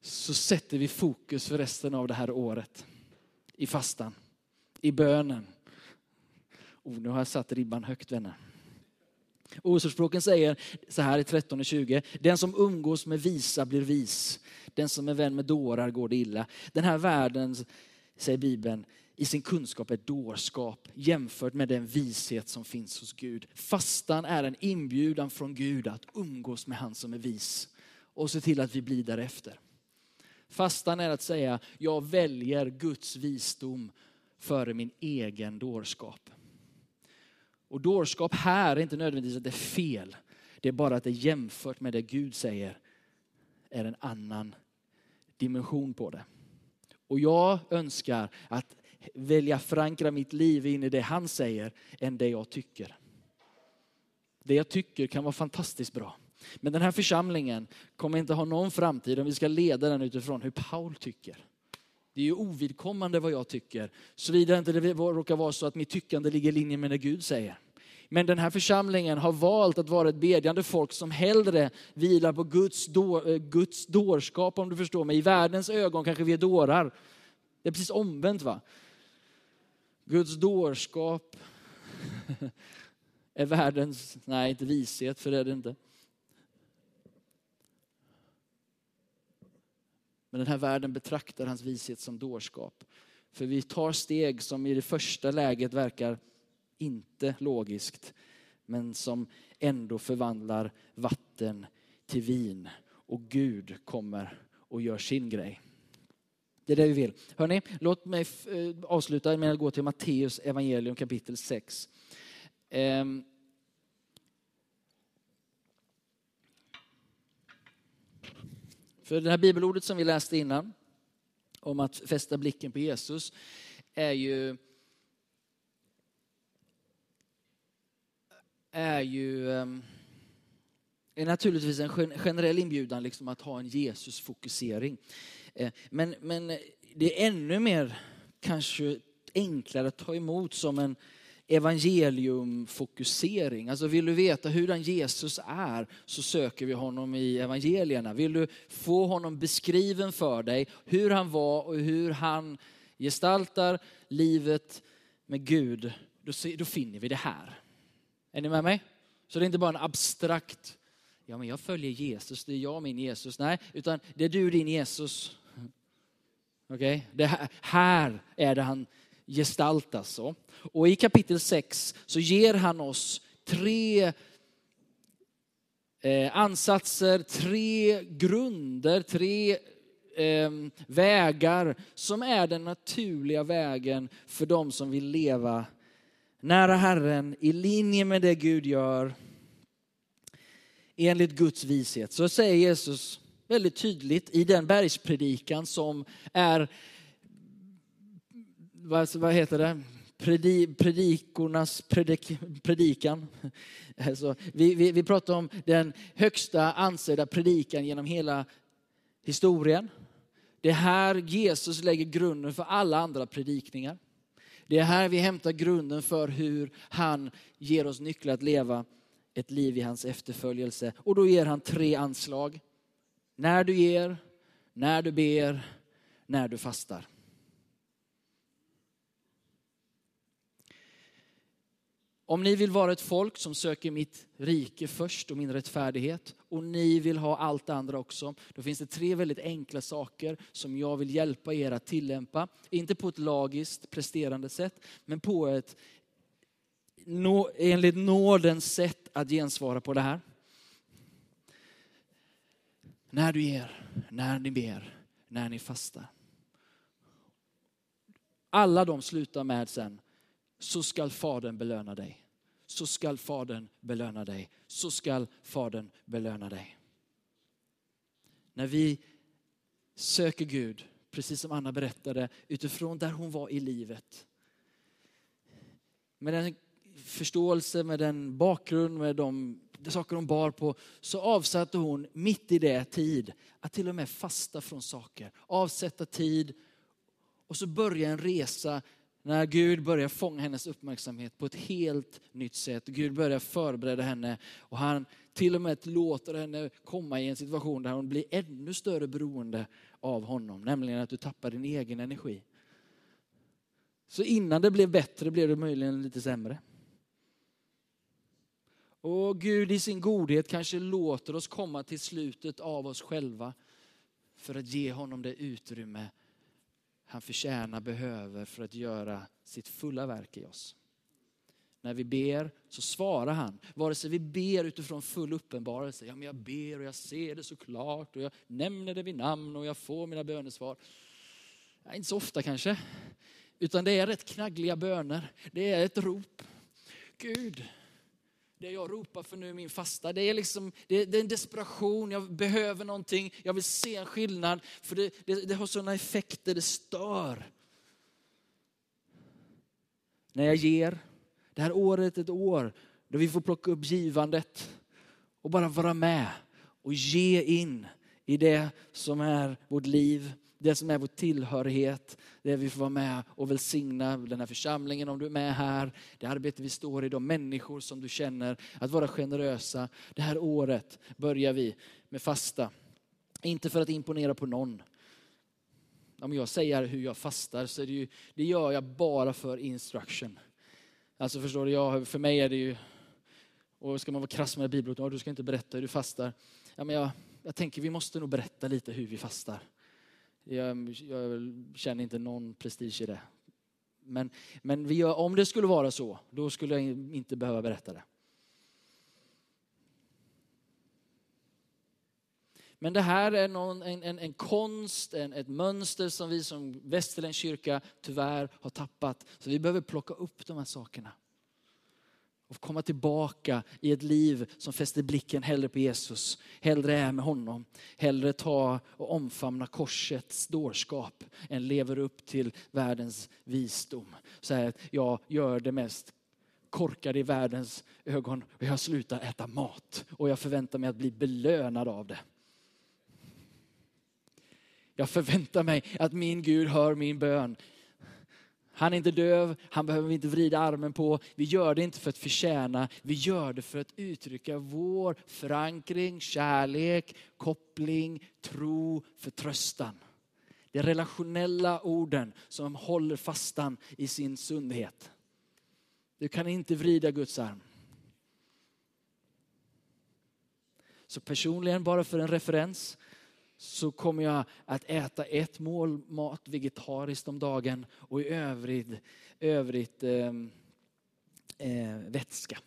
så 0.00 0.34
sätter 0.34 0.78
vi 0.78 0.88
fokus 0.88 1.48
för 1.48 1.58
resten 1.58 1.94
av 1.94 2.08
det 2.08 2.14
här 2.14 2.30
året 2.30 2.86
i 3.54 3.66
fastan, 3.66 4.14
i 4.80 4.92
bönen. 4.92 5.46
Oh, 6.82 6.98
nu 6.98 7.08
har 7.08 7.18
jag 7.18 7.26
satt 7.26 7.52
ribban 7.52 7.84
högt 7.84 8.12
vänner. 8.12 8.34
Ordspråken 9.62 10.22
säger 10.22 10.56
så 10.88 11.02
här 11.02 11.18
i 11.18 11.24
13 11.24 11.60
och 11.60 11.66
20. 11.66 12.02
Den 12.20 12.38
som 12.38 12.54
umgås 12.58 13.06
med 13.06 13.20
visa 13.20 13.64
blir 13.64 13.80
vis. 13.80 14.40
Den 14.74 14.88
som 14.88 15.08
är 15.08 15.14
vän 15.14 15.34
med 15.34 15.44
dårar 15.44 15.90
går 15.90 16.08
det 16.08 16.16
illa. 16.16 16.46
Den 16.72 16.84
här 16.84 16.98
världen, 16.98 17.56
säger 18.16 18.38
Bibeln, 18.38 18.84
i 19.22 19.24
sin 19.24 19.42
kunskap 19.42 19.90
är 19.90 19.96
dårskap 19.96 20.88
jämfört 20.94 21.54
med 21.54 21.68
den 21.68 21.86
vishet 21.86 22.48
som 22.48 22.64
finns 22.64 23.00
hos 23.00 23.12
Gud. 23.12 23.46
Fastan 23.54 24.24
är 24.24 24.44
en 24.44 24.56
inbjudan 24.58 25.30
från 25.30 25.54
Gud 25.54 25.88
att 25.88 26.06
umgås 26.14 26.66
med 26.66 26.78
han 26.78 26.94
som 26.94 27.14
är 27.14 27.18
vis 27.18 27.68
och 28.14 28.30
se 28.30 28.40
till 28.40 28.60
att 28.60 28.74
vi 28.74 28.82
blir 28.82 29.04
därefter. 29.04 29.60
Fastan 30.48 31.00
är 31.00 31.10
att 31.10 31.22
säga, 31.22 31.58
jag 31.78 32.04
väljer 32.04 32.66
Guds 32.66 33.16
visdom 33.16 33.92
före 34.38 34.74
min 34.74 34.90
egen 35.00 35.58
dårskap. 35.58 36.30
Och 37.68 37.80
dårskap 37.80 38.34
här 38.34 38.76
är 38.76 38.80
inte 38.80 38.96
nödvändigtvis 38.96 39.36
att 39.36 39.44
det 39.44 39.50
är 39.50 39.52
fel. 39.52 40.16
Det 40.60 40.68
är 40.68 40.72
bara 40.72 40.96
att 40.96 41.04
det 41.04 41.10
jämfört 41.10 41.80
med 41.80 41.92
det 41.92 42.02
Gud 42.02 42.34
säger 42.34 42.78
är 43.70 43.84
en 43.84 43.96
annan 43.98 44.54
dimension 45.36 45.94
på 45.94 46.10
det. 46.10 46.24
Och 47.06 47.20
jag 47.20 47.58
önskar 47.70 48.28
att 48.48 48.76
välja 49.14 49.58
förankra 49.58 50.10
mitt 50.10 50.32
liv 50.32 50.66
in 50.66 50.82
i 50.82 50.88
det 50.88 51.00
han 51.00 51.28
säger 51.28 51.72
än 52.00 52.18
det 52.18 52.28
jag 52.28 52.50
tycker. 52.50 52.96
Det 54.44 54.54
jag 54.54 54.68
tycker 54.68 55.06
kan 55.06 55.24
vara 55.24 55.32
fantastiskt 55.32 55.92
bra. 55.92 56.16
Men 56.56 56.72
den 56.72 56.82
här 56.82 56.92
församlingen 56.92 57.66
kommer 57.96 58.18
inte 58.18 58.34
ha 58.34 58.44
någon 58.44 58.70
framtid 58.70 59.18
om 59.18 59.26
vi 59.26 59.34
ska 59.34 59.48
leda 59.48 59.88
den 59.88 60.02
utifrån 60.02 60.42
hur 60.42 60.50
Paul 60.50 60.94
tycker. 60.94 61.44
Det 62.14 62.20
är 62.20 62.24
ju 62.24 62.32
ovidkommande 62.32 63.20
vad 63.20 63.32
jag 63.32 63.48
tycker, 63.48 63.90
såvida 64.14 64.58
inte 64.58 64.72
det 64.72 64.94
råkar 64.94 65.36
vara 65.36 65.52
så 65.52 65.66
att 65.66 65.74
mitt 65.74 65.90
tyckande 65.90 66.30
ligger 66.30 66.48
i 66.48 66.52
linje 66.52 66.76
med 66.76 66.90
det 66.90 66.98
Gud 66.98 67.24
säger. 67.24 67.58
Men 68.08 68.26
den 68.26 68.38
här 68.38 68.50
församlingen 68.50 69.18
har 69.18 69.32
valt 69.32 69.78
att 69.78 69.88
vara 69.88 70.08
ett 70.08 70.14
bedjande 70.14 70.62
folk 70.62 70.92
som 70.92 71.10
hellre 71.10 71.70
vilar 71.94 72.32
på 72.32 72.44
Guds, 72.44 72.86
då, 72.86 73.24
eh, 73.24 73.36
Guds 73.36 73.86
dårskap, 73.86 74.58
om 74.58 74.68
du 74.68 74.76
förstår 74.76 75.04
mig. 75.04 75.16
I 75.16 75.20
världens 75.20 75.70
ögon 75.70 76.04
kanske 76.04 76.24
vi 76.24 76.32
är 76.32 76.38
dårar. 76.38 76.94
Det 77.62 77.68
är 77.68 77.72
precis 77.72 77.90
omvänt 77.90 78.42
va? 78.42 78.60
Guds 80.12 80.36
dårskap 80.36 81.36
är 83.34 83.46
världens, 83.46 84.18
nej 84.24 84.50
inte 84.50 84.64
vishet, 84.64 85.20
för 85.20 85.30
det 85.30 85.38
är 85.38 85.44
det 85.44 85.52
inte. 85.52 85.74
Men 90.30 90.38
den 90.38 90.46
här 90.46 90.58
världen 90.58 90.92
betraktar 90.92 91.46
hans 91.46 91.62
vishet 91.62 91.98
som 91.98 92.18
dårskap. 92.18 92.84
För 93.30 93.46
vi 93.46 93.62
tar 93.62 93.92
steg 93.92 94.42
som 94.42 94.66
i 94.66 94.74
det 94.74 94.82
första 94.82 95.30
läget 95.30 95.74
verkar 95.74 96.18
inte 96.78 97.34
logiskt, 97.38 98.14
men 98.66 98.94
som 98.94 99.26
ändå 99.58 99.98
förvandlar 99.98 100.72
vatten 100.94 101.66
till 102.06 102.22
vin. 102.22 102.68
Och 102.84 103.20
Gud 103.20 103.84
kommer 103.84 104.38
och 104.52 104.82
gör 104.82 104.98
sin 104.98 105.28
grej. 105.28 105.60
Det 106.66 106.72
är 106.72 106.76
det 106.76 106.86
vi 106.86 106.92
vill. 106.92 107.12
Hörrni, 107.36 107.62
låt 107.80 108.04
mig 108.04 108.26
eh, 108.46 108.84
avsluta 108.84 109.36
med 109.36 109.52
att 109.52 109.58
gå 109.58 109.70
till 109.70 109.82
Matteus 109.82 110.38
evangelium 110.38 110.94
kapitel 110.94 111.36
6. 111.36 111.88
Ehm. 112.70 113.24
För 119.02 119.20
det 119.20 119.30
här 119.30 119.38
bibelordet 119.38 119.84
som 119.84 119.96
vi 119.96 120.04
läste 120.04 120.36
innan, 120.36 120.72
om 121.60 121.80
att 121.80 121.96
fästa 121.96 122.38
blicken 122.38 122.72
på 122.72 122.78
Jesus, 122.78 123.32
är 123.94 124.12
ju 124.12 124.56
är 128.70 129.00
ju 129.00 129.52
ehm, 129.52 129.82
är 131.14 131.26
naturligtvis 131.26 131.80
en 131.80 132.18
generell 132.18 132.58
inbjudan 132.58 133.02
liksom 133.02 133.28
att 133.28 133.40
ha 133.40 133.58
en 133.60 133.68
Jesusfokusering. 133.68 134.98
Eh, 135.54 135.72
men, 135.90 136.14
men 136.20 136.46
det 136.94 137.22
är 137.22 137.26
ännu 137.26 137.58
mer 137.58 137.98
kanske 138.40 138.96
enklare 139.34 139.88
att 139.88 139.96
ta 139.96 140.14
emot 140.14 140.54
som 140.54 140.78
en 140.78 140.96
evangeliumfokusering. 141.46 143.68
Alltså 143.68 143.86
vill 143.86 144.06
du 144.06 144.12
veta 144.12 144.48
hur 144.48 144.76
Jesus 144.76 145.40
är 145.46 145.86
så 146.06 146.22
söker 146.22 146.66
vi 146.66 146.72
honom 146.72 147.14
i 147.14 147.38
evangelierna. 147.38 148.14
Vill 148.14 148.32
du 148.32 148.46
få 148.68 149.06
honom 149.06 149.38
beskriven 149.38 150.12
för 150.12 150.42
dig, 150.42 150.66
hur 150.84 151.10
han 151.10 151.30
var 151.30 151.62
och 151.62 151.76
hur 151.76 152.10
han 152.10 152.58
gestaltar 152.98 153.78
livet 154.08 154.82
med 155.26 155.44
Gud, 155.44 155.92
då, 156.22 156.32
då 156.58 156.64
finner 156.64 156.98
vi 156.98 157.08
det 157.08 157.16
här. 157.16 157.60
Är 158.32 158.40
ni 158.40 158.48
med 158.48 158.64
mig? 158.64 158.82
Så 159.28 159.38
det 159.38 159.44
är 159.44 159.46
inte 159.46 159.58
bara 159.58 159.70
en 159.70 159.84
abstrakt, 159.84 160.78
ja 161.26 161.38
men 161.38 161.48
jag 161.48 161.60
följer 161.60 161.90
Jesus, 161.90 162.44
det 162.44 162.52
är 162.52 162.58
jag 162.58 162.82
min 162.82 162.98
Jesus. 162.98 163.38
Nej, 163.38 163.58
utan 163.72 164.00
det 164.14 164.24
är 164.24 164.28
du 164.28 164.50
din 164.50 164.68
Jesus. 164.68 165.36
Okay? 166.74 167.00
Det 167.12 167.26
här, 167.26 167.48
här 167.60 168.22
är 168.36 168.54
det 168.54 168.62
han 168.62 168.86
gestaltas. 169.26 170.08
Så. 170.08 170.34
Och 170.72 170.88
i 170.88 170.96
kapitel 170.96 171.40
6 171.40 171.94
så 172.06 172.20
ger 172.20 172.54
han 172.54 172.80
oss 172.80 173.20
tre 173.44 174.12
eh, 176.00 176.36
ansatser, 176.36 177.18
tre 177.18 178.02
grunder, 178.02 179.02
tre 179.02 179.56
eh, 180.16 180.50
vägar 180.86 181.76
som 181.94 182.22
är 182.22 182.46
den 182.46 182.64
naturliga 182.64 183.42
vägen 183.42 184.08
för 184.26 184.46
de 184.46 184.72
som 184.72 184.90
vill 184.90 185.06
leva 185.06 185.66
nära 186.42 186.76
Herren, 186.76 187.36
i 187.40 187.52
linje 187.52 188.04
med 188.04 188.22
det 188.22 188.34
Gud 188.34 188.66
gör, 188.66 189.14
enligt 190.96 191.30
Guds 191.30 191.64
vishet. 191.64 192.12
Så 192.12 192.28
säger 192.28 192.54
Jesus 192.54 193.20
väldigt 193.52 193.76
tydligt 193.76 194.30
i 194.34 194.44
den 194.44 194.66
bergspredikan 194.66 195.66
som 195.66 196.04
är, 196.32 196.68
vad, 199.14 199.32
heter 199.32 199.58
det? 199.58 199.82
predikornas 200.78 201.80
predik, 201.80 202.38
predikan. 202.62 203.28
Alltså, 203.96 204.34
vi, 204.52 204.74
vi, 204.74 204.92
vi 204.92 205.02
pratar 205.02 205.34
om 205.34 205.48
den 205.64 205.92
högsta 206.14 206.72
ansedda 206.72 207.26
predikan 207.26 207.86
genom 207.86 208.06
hela 208.06 208.44
historien. 209.24 209.88
Det 210.60 210.68
är 210.68 210.72
här 210.74 211.14
Jesus 211.14 211.82
lägger 211.82 212.04
grunden 212.04 212.54
för 212.54 212.62
alla 212.62 212.98
andra 212.98 213.26
predikningar. 213.26 213.98
Det 214.66 214.78
är 214.78 214.84
här 214.84 215.08
vi 215.08 215.18
hämtar 215.18 215.52
grunden 215.52 216.02
för 216.02 216.28
hur 216.28 216.70
han 216.76 217.30
ger 217.58 217.86
oss 217.86 218.00
nycklar 218.00 218.34
att 218.34 218.42
leva 218.42 218.84
ett 219.34 219.50
liv 219.50 219.78
i 219.78 219.80
hans 219.80 220.04
efterföljelse. 220.04 220.92
Och 220.96 221.14
då 221.14 221.26
ger 221.26 221.46
han 221.46 221.60
tre 221.60 221.94
anslag. 221.94 222.60
När 223.36 223.64
du 223.64 223.74
ger, 223.74 224.16
när 224.72 225.02
du 225.02 225.12
ber, 225.12 225.78
när 226.26 226.48
du 226.48 226.58
fastar. 226.58 227.08
Om 232.26 232.42
ni 232.42 232.56
vill 232.56 232.70
vara 232.70 232.92
ett 232.92 233.00
folk 233.00 233.36
som 233.36 233.54
söker 233.54 233.90
mitt 233.90 234.26
rike 234.36 234.88
först 234.88 235.30
och 235.30 235.36
min 235.36 235.52
rättfärdighet 235.52 236.34
och 236.48 236.64
ni 236.64 237.00
vill 237.00 237.18
ha 237.18 237.36
allt 237.36 237.66
det 237.66 237.74
andra 237.74 237.98
också, 237.98 238.34
då 238.54 238.62
finns 238.62 238.78
det 238.78 238.86
tre 238.86 239.14
väldigt 239.14 239.38
enkla 239.38 239.80
saker 239.80 240.36
som 240.52 240.78
jag 240.78 240.96
vill 240.96 241.14
hjälpa 241.14 241.54
er 241.54 241.70
att 241.70 241.86
tillämpa. 241.86 242.48
Inte 242.70 242.94
på 242.94 243.08
ett 243.08 243.18
lagiskt 243.18 243.90
presterande 243.90 244.48
sätt, 244.48 244.80
men 245.04 245.20
på 245.20 245.46
ett 245.46 245.76
enligt 247.56 247.96
nådens 247.96 248.72
sätt 248.74 249.08
att 249.12 249.28
gensvara 249.28 249.80
på 249.80 249.94
det 249.94 250.00
här. 250.00 250.20
När 253.14 253.32
du 253.32 253.42
ger, 253.42 253.88
när 254.10 254.38
ni 254.38 254.50
ber, 254.50 255.04
när 255.28 255.48
ni 255.48 255.58
fastar. 255.58 256.06
Alla 258.50 258.84
de 258.84 259.02
slutar 259.02 259.44
med 259.44 259.68
sen, 259.68 260.00
så 260.58 260.82
skall 260.82 261.10
Fadern 261.10 261.58
belöna 261.58 261.94
dig 261.94 262.22
så 262.72 262.86
skall 262.86 263.18
Fadern 263.18 263.68
belöna 263.80 264.24
dig. 264.24 264.50
Så 264.66 264.90
skall 264.90 265.26
Fadern 265.42 265.90
belöna 266.04 266.48
dig. 266.48 266.78
När 268.54 268.66
vi 268.66 268.98
söker 269.94 270.44
Gud, 270.44 270.84
precis 271.10 271.40
som 271.40 271.52
Anna 271.52 271.72
berättade, 271.72 272.28
utifrån 272.48 272.98
där 272.98 273.10
hon 273.10 273.30
var 273.30 273.50
i 273.50 273.60
livet. 273.60 274.26
Med 276.18 276.34
den 276.34 276.54
förståelse, 277.04 277.84
med 277.84 277.98
den 277.98 278.38
bakgrund, 278.38 278.98
med 278.98 279.16
de, 279.16 279.60
de 279.62 279.71
saker 279.90 280.16
hon 280.16 280.26
bar 280.26 280.50
på, 280.50 280.74
så 281.00 281.20
avsatte 281.20 281.78
hon 281.78 282.06
mitt 282.12 282.52
i 282.52 282.58
det 282.58 282.84
tid 282.84 283.32
att 283.60 283.72
till 283.72 283.88
och 283.88 283.94
med 283.94 284.08
fasta 284.08 284.60
från 284.60 284.82
saker. 284.82 285.30
Avsätta 285.46 286.06
tid 286.06 286.54
och 287.46 287.56
så 287.56 287.66
börja 287.66 288.10
en 288.10 288.18
resa 288.18 288.82
när 289.22 289.46
Gud 289.46 289.82
börjar 289.82 290.08
fånga 290.08 290.42
hennes 290.42 290.66
uppmärksamhet 290.66 291.38
på 291.38 291.46
ett 291.46 291.54
helt 291.54 292.20
nytt 292.32 292.54
sätt. 292.54 292.86
Gud 292.86 293.12
börjar 293.12 293.38
förbereda 293.38 294.02
henne 294.02 294.38
och 294.58 294.78
han 294.78 295.06
till 295.32 295.54
och 295.54 295.60
med 295.60 295.86
låter 295.86 296.34
henne 296.34 296.70
komma 296.84 297.20
i 297.20 297.28
en 297.28 297.36
situation 297.36 297.82
där 297.82 297.92
hon 297.92 298.08
blir 298.08 298.24
ännu 298.30 298.74
större 298.74 299.06
beroende 299.06 299.66
av 300.00 300.24
honom. 300.24 300.62
Nämligen 300.62 301.00
att 301.00 301.10
du 301.10 301.16
tappar 301.16 301.50
din 301.50 301.64
egen 301.64 302.00
energi. 302.00 302.42
Så 304.08 304.22
innan 304.22 304.62
det 304.62 304.70
blev 304.70 304.88
bättre 304.88 305.30
blev 305.30 305.48
det 305.48 305.56
möjligen 305.56 306.02
lite 306.02 306.20
sämre. 306.20 306.58
Och 309.02 309.40
Gud 309.40 309.72
i 309.72 309.78
sin 309.78 310.00
godhet 310.00 310.48
kanske 310.48 310.78
låter 310.78 311.36
oss 311.36 311.46
komma 311.46 311.82
till 311.82 312.00
slutet 312.00 312.60
av 312.60 312.86
oss 312.86 313.02
själva 313.02 313.54
för 314.36 314.54
att 314.54 314.66
ge 314.66 314.92
honom 314.92 315.22
det 315.22 315.34
utrymme 315.34 316.10
han 317.04 317.20
förtjänar, 317.20 317.80
behöver 317.80 318.44
för 318.44 318.64
att 318.64 318.74
göra 318.74 319.26
sitt 319.44 319.68
fulla 319.68 320.06
verk 320.06 320.36
i 320.36 320.44
oss. 320.44 320.76
När 321.80 321.94
vi 321.94 322.04
ber 322.04 322.50
så 322.68 322.82
svarar 322.82 323.32
han. 323.32 323.58
Vare 323.74 323.94
sig 323.94 324.10
vi 324.10 324.18
ber 324.18 324.64
utifrån 324.64 325.02
full 325.02 325.32
uppenbarelse, 325.32 326.06
ja 326.06 326.14
men 326.14 326.22
jag 326.22 326.34
ber 326.34 326.78
och 326.78 326.84
jag 326.84 326.94
ser 326.94 327.34
det 327.34 327.44
såklart 327.44 328.16
och 328.16 328.22
jag 328.22 328.32
nämner 328.46 328.94
det 328.94 329.02
vid 329.02 329.16
namn 329.16 329.56
och 329.56 329.66
jag 329.66 329.76
får 329.76 330.06
mina 330.06 330.24
bönesvar. 330.24 330.76
Ja, 331.84 331.94
inte 331.94 332.08
så 332.08 332.16
ofta 332.16 332.42
kanske, 332.42 332.78
utan 333.58 333.84
det 333.84 333.92
är 333.92 334.06
rätt 334.06 334.24
knaggliga 334.24 334.76
böner. 334.76 335.32
Det 335.52 335.72
är 335.72 335.84
ett 335.84 335.98
rop. 335.98 336.42
Gud, 337.18 337.64
det 338.62 338.70
jag 338.70 338.90
ropar 338.90 339.22
för 339.22 339.36
nu 339.36 339.48
i 339.48 339.52
min 339.52 339.70
fasta, 339.70 340.12
det 340.12 340.22
är, 340.22 340.34
liksom, 340.34 340.72
det, 340.86 341.04
det 341.04 341.18
är 341.18 341.20
en 341.20 341.28
desperation, 341.28 342.10
jag 342.10 342.32
behöver 342.32 342.84
någonting, 342.84 343.34
jag 343.42 343.54
vill 343.54 343.62
se 343.62 343.96
en 343.96 344.06
skillnad, 344.06 344.60
för 344.82 344.96
det, 344.96 345.26
det, 345.26 345.48
det 345.48 345.54
har 345.54 345.66
sådana 345.66 345.94
effekter, 345.94 346.54
det 346.54 346.62
stör. 346.62 347.50
När 350.32 350.44
jag 350.44 350.54
ger, 350.54 350.98
det 351.54 351.62
här 351.62 351.72
året 351.72 352.18
är 352.18 352.22
ett 352.22 352.30
år 352.30 352.72
då 353.08 353.18
vi 353.18 353.28
får 353.28 353.40
plocka 353.40 353.70
upp 353.70 353.84
givandet 353.84 354.70
och 355.42 355.50
bara 355.50 355.68
vara 355.68 355.94
med 355.94 356.26
och 356.82 356.94
ge 356.94 357.42
in 357.42 357.86
i 358.26 358.36
det 358.36 358.68
som 358.92 359.20
är 359.20 359.56
vårt 359.68 359.86
liv, 359.86 360.32
det 360.62 360.74
som 360.74 360.90
är 360.90 360.98
vår 360.98 361.06
tillhörighet, 361.06 362.18
det 362.42 362.56
vi 362.56 362.70
får 362.70 362.80
vara 362.80 362.90
med 362.90 363.22
och 363.28 363.50
välsigna 363.50 364.16
den 364.16 364.40
här 364.40 364.46
församlingen 364.46 365.08
om 365.08 365.18
du 365.18 365.26
är 365.26 365.30
med 365.30 365.54
här, 365.54 365.92
det 366.18 366.26
arbete 366.26 366.62
vi 366.62 366.68
står 366.68 367.04
i, 367.04 367.08
de 367.08 367.26
människor 367.26 367.80
som 367.80 368.00
du 368.00 368.08
känner, 368.08 368.56
att 368.80 368.90
vara 368.90 369.08
generösa. 369.08 369.88
Det 370.14 370.22
här 370.22 370.38
året 370.38 370.98
börjar 371.16 371.52
vi 371.52 371.76
med 372.08 372.22
fasta. 372.22 372.70
Inte 373.42 373.70
för 373.70 373.80
att 373.80 373.88
imponera 373.88 374.34
på 374.34 374.46
någon. 374.46 374.82
Om 376.20 376.32
jag 376.34 376.48
säger 376.48 376.84
hur 376.84 377.02
jag 377.02 377.16
fastar 377.16 377.66
så 377.66 377.82
är 377.82 377.86
det 377.86 377.92
ju, 377.92 378.08
det 378.34 378.44
gör 378.44 378.72
jag 378.72 378.84
bara 378.84 379.32
för 379.32 379.56
instruction. 379.56 380.38
Alltså 381.16 381.40
förstår 381.40 381.66
du, 381.66 381.72
jag, 381.72 382.08
för 382.08 382.18
mig 382.18 382.40
är 382.40 382.48
det 382.48 382.56
ju, 382.56 382.76
och 383.78 384.00
ska 384.00 384.12
man 384.12 384.20
vara 384.20 384.28
krass 384.28 384.56
med 384.56 384.70
bibelordet, 384.70 385.12
du 385.12 385.18
ska 385.18 385.30
inte 385.30 385.42
berätta 385.42 385.76
hur 385.76 385.82
du 385.82 385.88
fastar. 385.88 386.32
Ja, 386.74 386.84
men 386.84 386.96
jag, 386.96 387.10
jag 387.42 387.54
tänker 387.54 387.82
vi 387.82 387.90
måste 387.90 388.20
nog 388.20 388.28
berätta 388.28 388.68
lite 388.68 388.92
hur 388.92 389.06
vi 389.06 389.18
fastar. 389.18 389.62
Jag, 390.44 390.88
jag 390.88 391.54
känner 391.74 392.02
inte 392.02 392.18
någon 392.18 392.54
prestige 392.54 393.02
i 393.02 393.06
det. 393.06 393.20
Men, 394.04 394.30
men 394.62 394.86
vi 394.86 394.94
gör, 394.94 395.14
om 395.14 395.36
det 395.36 395.46
skulle 395.46 395.66
vara 395.66 395.90
så, 395.90 396.18
då 396.30 396.50
skulle 396.50 396.74
jag 396.74 396.82
inte 397.14 397.36
behöva 397.36 397.62
berätta 397.62 397.92
det. 397.92 398.02
Men 402.78 402.92
det 402.92 403.00
här 403.00 403.32
är 403.32 403.48
någon, 403.48 403.82
en, 403.82 404.02
en, 404.02 404.18
en 404.18 404.32
konst, 404.32 405.14
en, 405.14 405.32
ett 405.32 405.48
mönster 405.48 406.08
som 406.08 406.30
vi 406.30 406.44
som 406.44 406.80
Västerländsk 406.84 407.40
kyrka 407.40 407.80
tyvärr 408.00 408.48
har 408.60 408.70
tappat. 408.70 409.26
Så 409.38 409.50
vi 409.50 409.58
behöver 409.58 409.80
plocka 409.80 410.14
upp 410.14 410.46
de 410.46 410.58
här 410.58 410.64
sakerna. 410.64 411.12
Och 412.52 412.60
komma 412.60 412.82
tillbaka 412.82 413.62
i 413.80 413.92
ett 413.92 414.02
liv 414.02 414.50
som 414.58 414.72
fäster 414.72 415.02
blicken 415.02 415.42
hellre 415.42 415.68
på 415.68 415.78
Jesus, 415.78 416.38
hellre 416.60 416.98
är 416.98 417.12
med 417.12 417.24
honom, 417.24 417.64
hellre 417.96 418.32
ta 418.32 418.80
och 418.86 419.14
omfamna 419.14 419.66
korsets 419.66 420.46
dårskap 420.46 421.24
än 421.50 421.68
lever 421.68 421.98
upp 421.98 422.26
till 422.26 422.52
världens 422.70 423.28
visdom. 423.44 424.06
Så 424.40 424.54
här, 424.54 424.72
jag 424.90 425.18
gör 425.28 425.60
det 425.60 425.72
mest 425.72 426.14
korkade 426.70 427.18
i 427.18 427.22
världens 427.22 427.84
ögon 428.04 428.44
och 428.50 428.62
jag 428.62 428.80
slutar 428.80 429.20
äta 429.20 429.46
mat 429.46 430.04
och 430.10 430.28
jag 430.28 430.38
förväntar 430.38 430.78
mig 430.78 430.90
att 430.90 430.96
bli 430.96 431.10
belönad 431.10 431.88
av 431.88 432.06
det. 432.06 432.18
Jag 434.94 435.10
förväntar 435.10 435.62
mig 435.62 435.84
att 436.00 436.12
min 436.12 436.42
Gud 436.42 436.68
hör 436.68 436.94
min 436.94 437.18
bön. 437.18 437.56
Han 438.72 438.92
är 438.92 438.96
inte 438.96 439.10
döv, 439.10 439.56
han 439.70 439.86
behöver 439.86 440.08
vi 440.08 440.14
inte 440.14 440.28
vrida 440.28 440.58
armen 440.58 440.92
på. 440.92 441.18
Vi 441.34 441.44
gör 441.44 441.74
det 441.74 441.82
inte 441.82 442.00
för 442.00 442.10
att 442.10 442.18
förtjäna, 442.18 442.88
vi 443.02 443.14
gör 443.14 443.52
det 443.52 443.62
för 443.62 443.78
att 443.78 443.92
uttrycka 443.96 444.58
vår 444.58 445.16
förankring, 445.26 446.20
kärlek, 446.20 447.16
koppling, 447.36 448.24
tro, 448.40 449.04
förtröstan. 449.18 449.98
Det 450.70 450.82
relationella 450.82 451.80
orden 451.80 452.32
som 452.48 452.74
håller 452.74 453.16
fastan 453.16 453.76
i 453.98 454.06
sin 454.08 454.36
sundhet. 454.36 455.10
Du 456.18 456.28
kan 456.28 456.48
inte 456.48 456.74
vrida 456.74 457.10
Guds 457.10 457.38
arm. 457.38 457.60
Så 461.06 461.20
personligen, 461.20 461.84
bara 461.84 462.04
för 462.04 462.18
en 462.18 462.28
referens, 462.28 462.98
så 463.62 463.90
kommer 463.90 464.22
jag 464.22 464.44
att 464.64 464.84
äta 464.86 465.24
ett 465.24 465.58
mål 465.58 466.02
mat 466.08 466.48
vegetariskt 466.48 467.28
om 467.28 467.38
dagen 467.38 467.86
och 467.92 468.20
i 468.20 468.28
övrigt, 468.28 468.88
övrigt 469.40 470.02
eh, 470.02 470.32
eh, 471.58 471.96
vätska. 472.08 472.58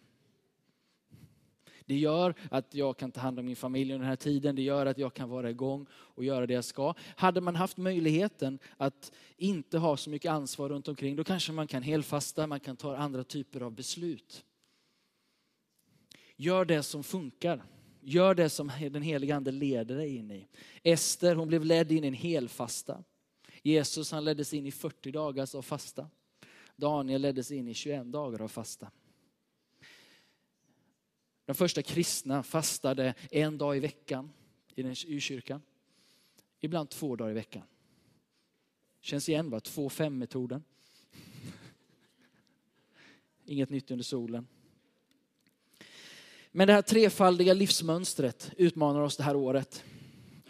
Det 1.86 1.95
gör 1.95 2.36
att 2.51 2.73
jag 2.73 2.97
kan 2.97 3.12
ta 3.12 3.21
hand 3.21 3.39
om 3.39 3.45
min 3.45 3.55
familj 3.55 3.93
under 3.93 4.03
den 4.03 4.10
här 4.10 4.15
tiden. 4.15 4.55
Det 4.55 4.62
gör 4.62 4.86
att 4.86 4.97
jag 4.97 5.13
kan 5.13 5.29
vara 5.29 5.49
igång 5.49 5.88
och 5.93 6.23
göra 6.23 6.45
det 6.47 6.53
jag 6.53 6.65
ska. 6.65 6.93
Hade 7.15 7.41
man 7.41 7.55
haft 7.55 7.77
möjligheten 7.77 8.60
att 8.77 9.12
inte 9.38 9.77
ha 9.77 9.97
så 9.97 10.10
mycket 10.10 10.31
ansvar 10.31 10.69
runt 10.69 10.88
omkring, 10.88 11.15
då 11.15 11.23
kanske 11.23 11.51
man 11.51 11.67
kan 11.67 11.84
helfasta, 11.84 12.47
man 12.47 12.60
kan 12.60 12.77
ta 12.77 12.95
andra 12.95 13.23
typer 13.23 13.62
av 13.62 13.71
beslut. 13.71 14.45
Gör 16.36 16.65
det 16.65 16.84
som 16.84 17.03
funkar. 17.03 17.63
Gör 18.07 18.35
det 18.35 18.49
som 18.49 18.71
den 18.79 19.01
heliga 19.01 19.35
ande 19.35 19.51
leder 19.51 19.95
dig 19.95 20.15
in 20.15 20.31
i. 20.31 20.47
Ester 20.83 21.35
hon 21.35 21.47
blev 21.47 21.65
ledd 21.65 21.91
in 21.91 22.03
i 22.03 22.07
en 22.07 22.13
helfasta. 22.13 23.03
Jesus 23.61 24.11
han 24.11 24.23
leddes 24.23 24.53
in 24.53 24.65
i 24.65 24.71
40 24.71 25.11
dagars 25.11 25.55
av 25.55 25.61
fasta. 25.61 26.09
Daniel 26.75 27.21
leddes 27.21 27.51
in 27.51 27.67
i 27.67 27.73
21 27.73 28.11
dagar 28.11 28.41
av 28.41 28.47
fasta. 28.47 28.91
De 31.45 31.55
första 31.55 31.81
kristna 31.81 32.43
fastade 32.43 33.13
en 33.31 33.57
dag 33.57 33.77
i 33.77 33.79
veckan 33.79 34.31
i 34.75 34.83
den 34.83 34.95
kyrkan. 34.95 35.61
Ibland 36.59 36.89
två 36.89 37.15
dagar 37.15 37.31
i 37.31 37.33
veckan. 37.33 37.63
Känns 39.01 39.29
igen 39.29 39.49
va? 39.49 39.59
2-5-metoden. 39.59 40.63
Inget 43.45 43.69
nytt 43.69 43.91
under 43.91 44.03
solen. 44.03 44.47
Men 46.57 46.67
det 46.67 46.73
här 46.73 46.81
trefaldiga 46.81 47.53
livsmönstret 47.53 48.51
utmanar 48.57 49.01
oss 49.01 49.17
det 49.17 49.23
här 49.23 49.35
året. 49.35 49.83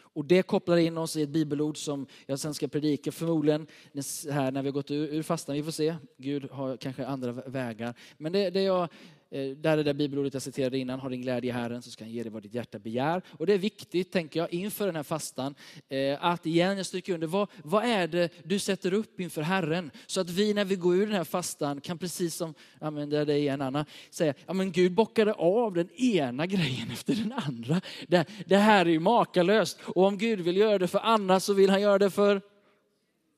Och 0.01 0.25
det 0.25 0.43
kopplar 0.43 0.77
in 0.77 0.97
oss 0.97 1.15
i 1.15 1.21
ett 1.21 1.29
bibelord 1.29 1.77
som 1.77 2.07
jag 2.25 2.39
sen 2.39 2.53
ska 2.53 2.67
predika 2.67 3.11
förmodligen 3.11 3.67
här 4.31 4.51
när 4.51 4.61
vi 4.61 4.67
har 4.67 4.73
gått 4.73 4.91
ur, 4.91 5.07
ur 5.07 5.23
fastan. 5.23 5.55
Vi 5.55 5.63
får 5.63 5.71
se. 5.71 5.95
Gud 6.17 6.51
har 6.51 6.77
kanske 6.77 7.05
andra 7.05 7.31
vägar. 7.31 7.93
Men 8.17 8.31
det, 8.31 8.49
det 8.49 8.61
jag 8.61 8.89
Eh, 9.36 9.50
där 9.50 9.78
är 9.78 9.84
det 9.84 9.93
bibelordet 9.93 10.34
jag 10.34 10.43
citerade 10.43 10.78
innan, 10.78 11.00
har 11.00 11.10
din 11.10 11.21
glädje 11.21 11.50
i 11.50 11.54
Herren 11.54 11.82
så 11.82 11.91
ska 11.91 12.04
han 12.04 12.12
ge 12.12 12.24
dig 12.24 12.32
vad 12.32 12.43
ditt 12.43 12.54
hjärta 12.54 12.80
begär. 12.80 13.21
Och 13.32 13.45
det 13.45 13.54
är 13.54 13.58
viktigt, 13.58 14.12
tänker 14.12 14.39
jag, 14.39 14.54
inför 14.54 14.86
den 14.86 14.95
här 14.95 15.04
fastan, 15.04 15.56
eh, 15.89 16.26
att 16.26 16.45
igen, 16.45 16.78
jag 16.78 16.86
stryker 16.86 17.13
under, 17.13 17.28
vad, 17.28 17.50
vad 17.63 17.86
är 17.86 18.08
det 18.08 18.34
du 18.43 18.60
sätter 18.60 18.93
upp 18.93 19.19
inför 19.19 19.41
Herren? 19.41 19.91
Så 20.06 20.21
att 20.21 20.30
vi 20.30 20.54
när 20.54 20.65
vi 20.65 20.76
går 20.76 20.95
ur 20.95 21.06
den 21.06 21.15
här 21.15 21.24
fastan 21.24 21.82
kan 21.82 21.98
precis 21.98 22.36
som, 22.36 22.54
använder 22.80 23.26
det 23.26 23.38
igen 23.38 23.62
Anna, 23.62 23.86
säga, 24.10 24.34
ja 24.45 24.54
men 24.54 24.71
Gud 24.71 24.91
bockade 24.91 25.34
av 25.34 25.74
den 25.74 25.89
ena 25.89 26.45
grejen 26.45 26.91
efter 26.91 27.15
den 27.15 27.34
andra. 27.34 27.82
Det, 28.08 28.26
det 28.45 28.58
här 28.58 28.86
är 28.86 28.89
ju 28.89 29.00
makalöst. 29.00 29.80
Och 29.84 30.04
om 30.04 30.17
Gud 30.17 30.39
vill 30.39 30.58
göra 30.58 30.78
det 30.78 30.88
för 30.88 31.00
Anna 31.04 31.39
så 31.39 31.54
vill 31.54 31.69
han 31.69 31.82
göra 31.82 31.98
det 32.00 32.10
för 32.10 32.41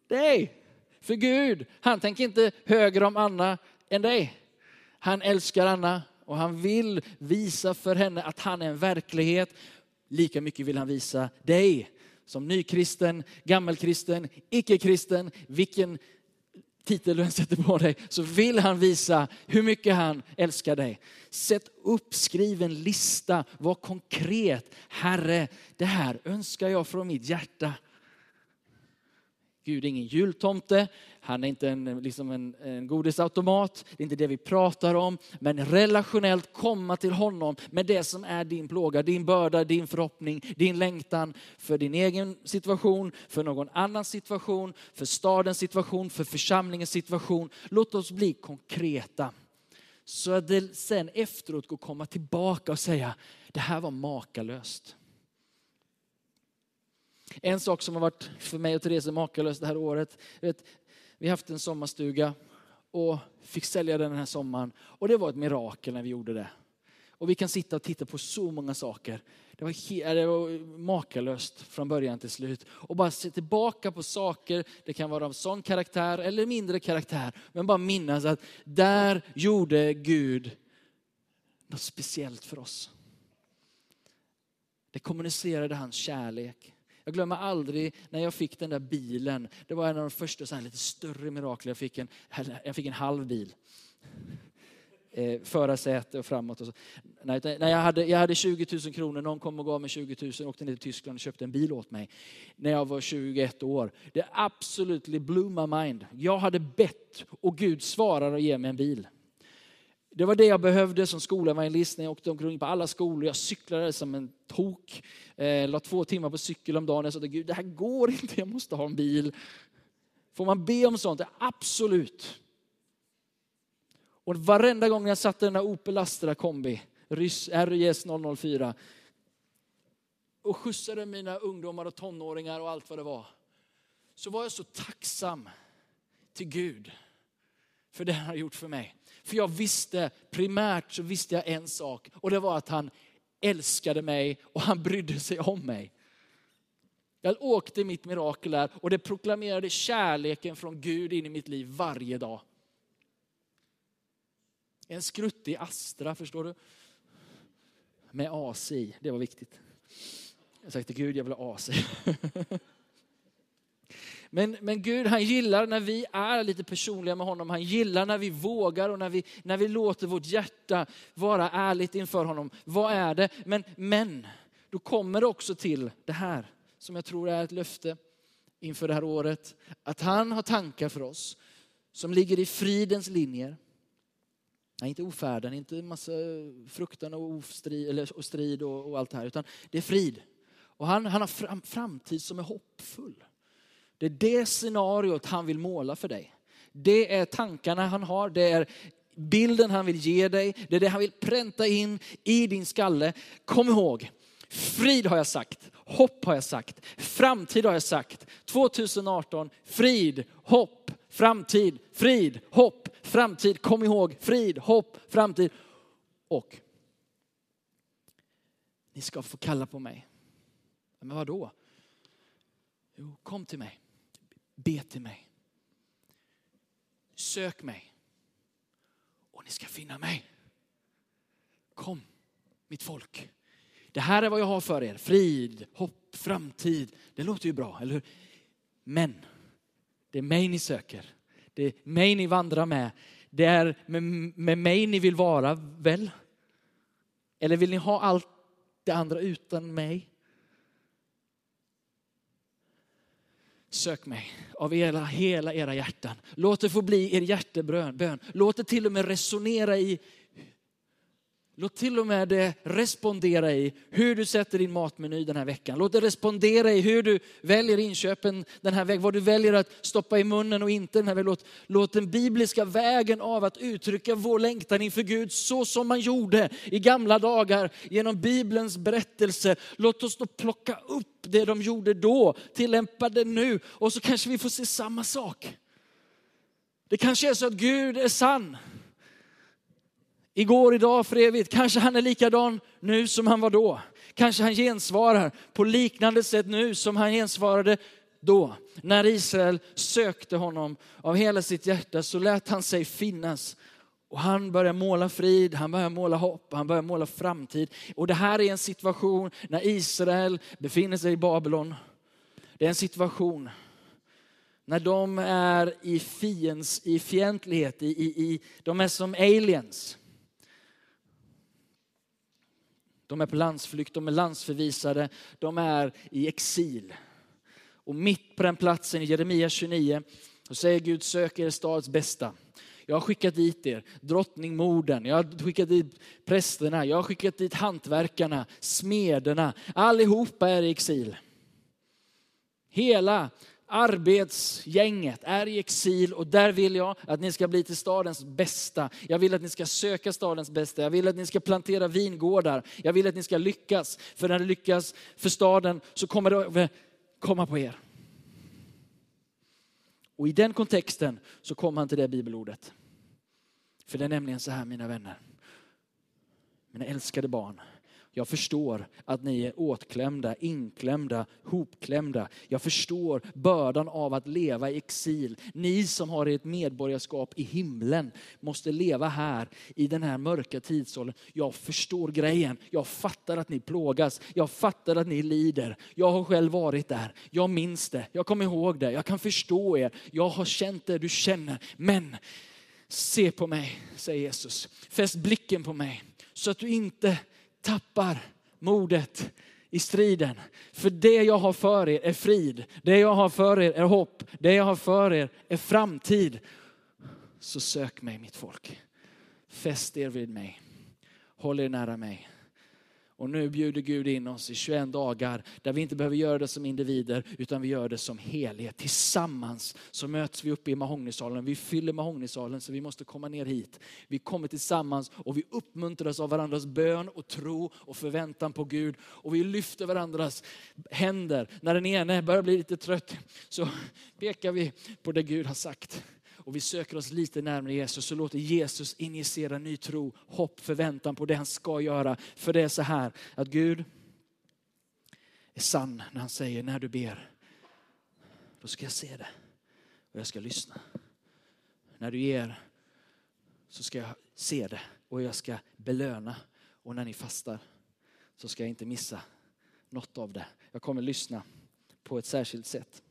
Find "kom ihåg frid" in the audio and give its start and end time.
203.46-205.06, 213.62-214.58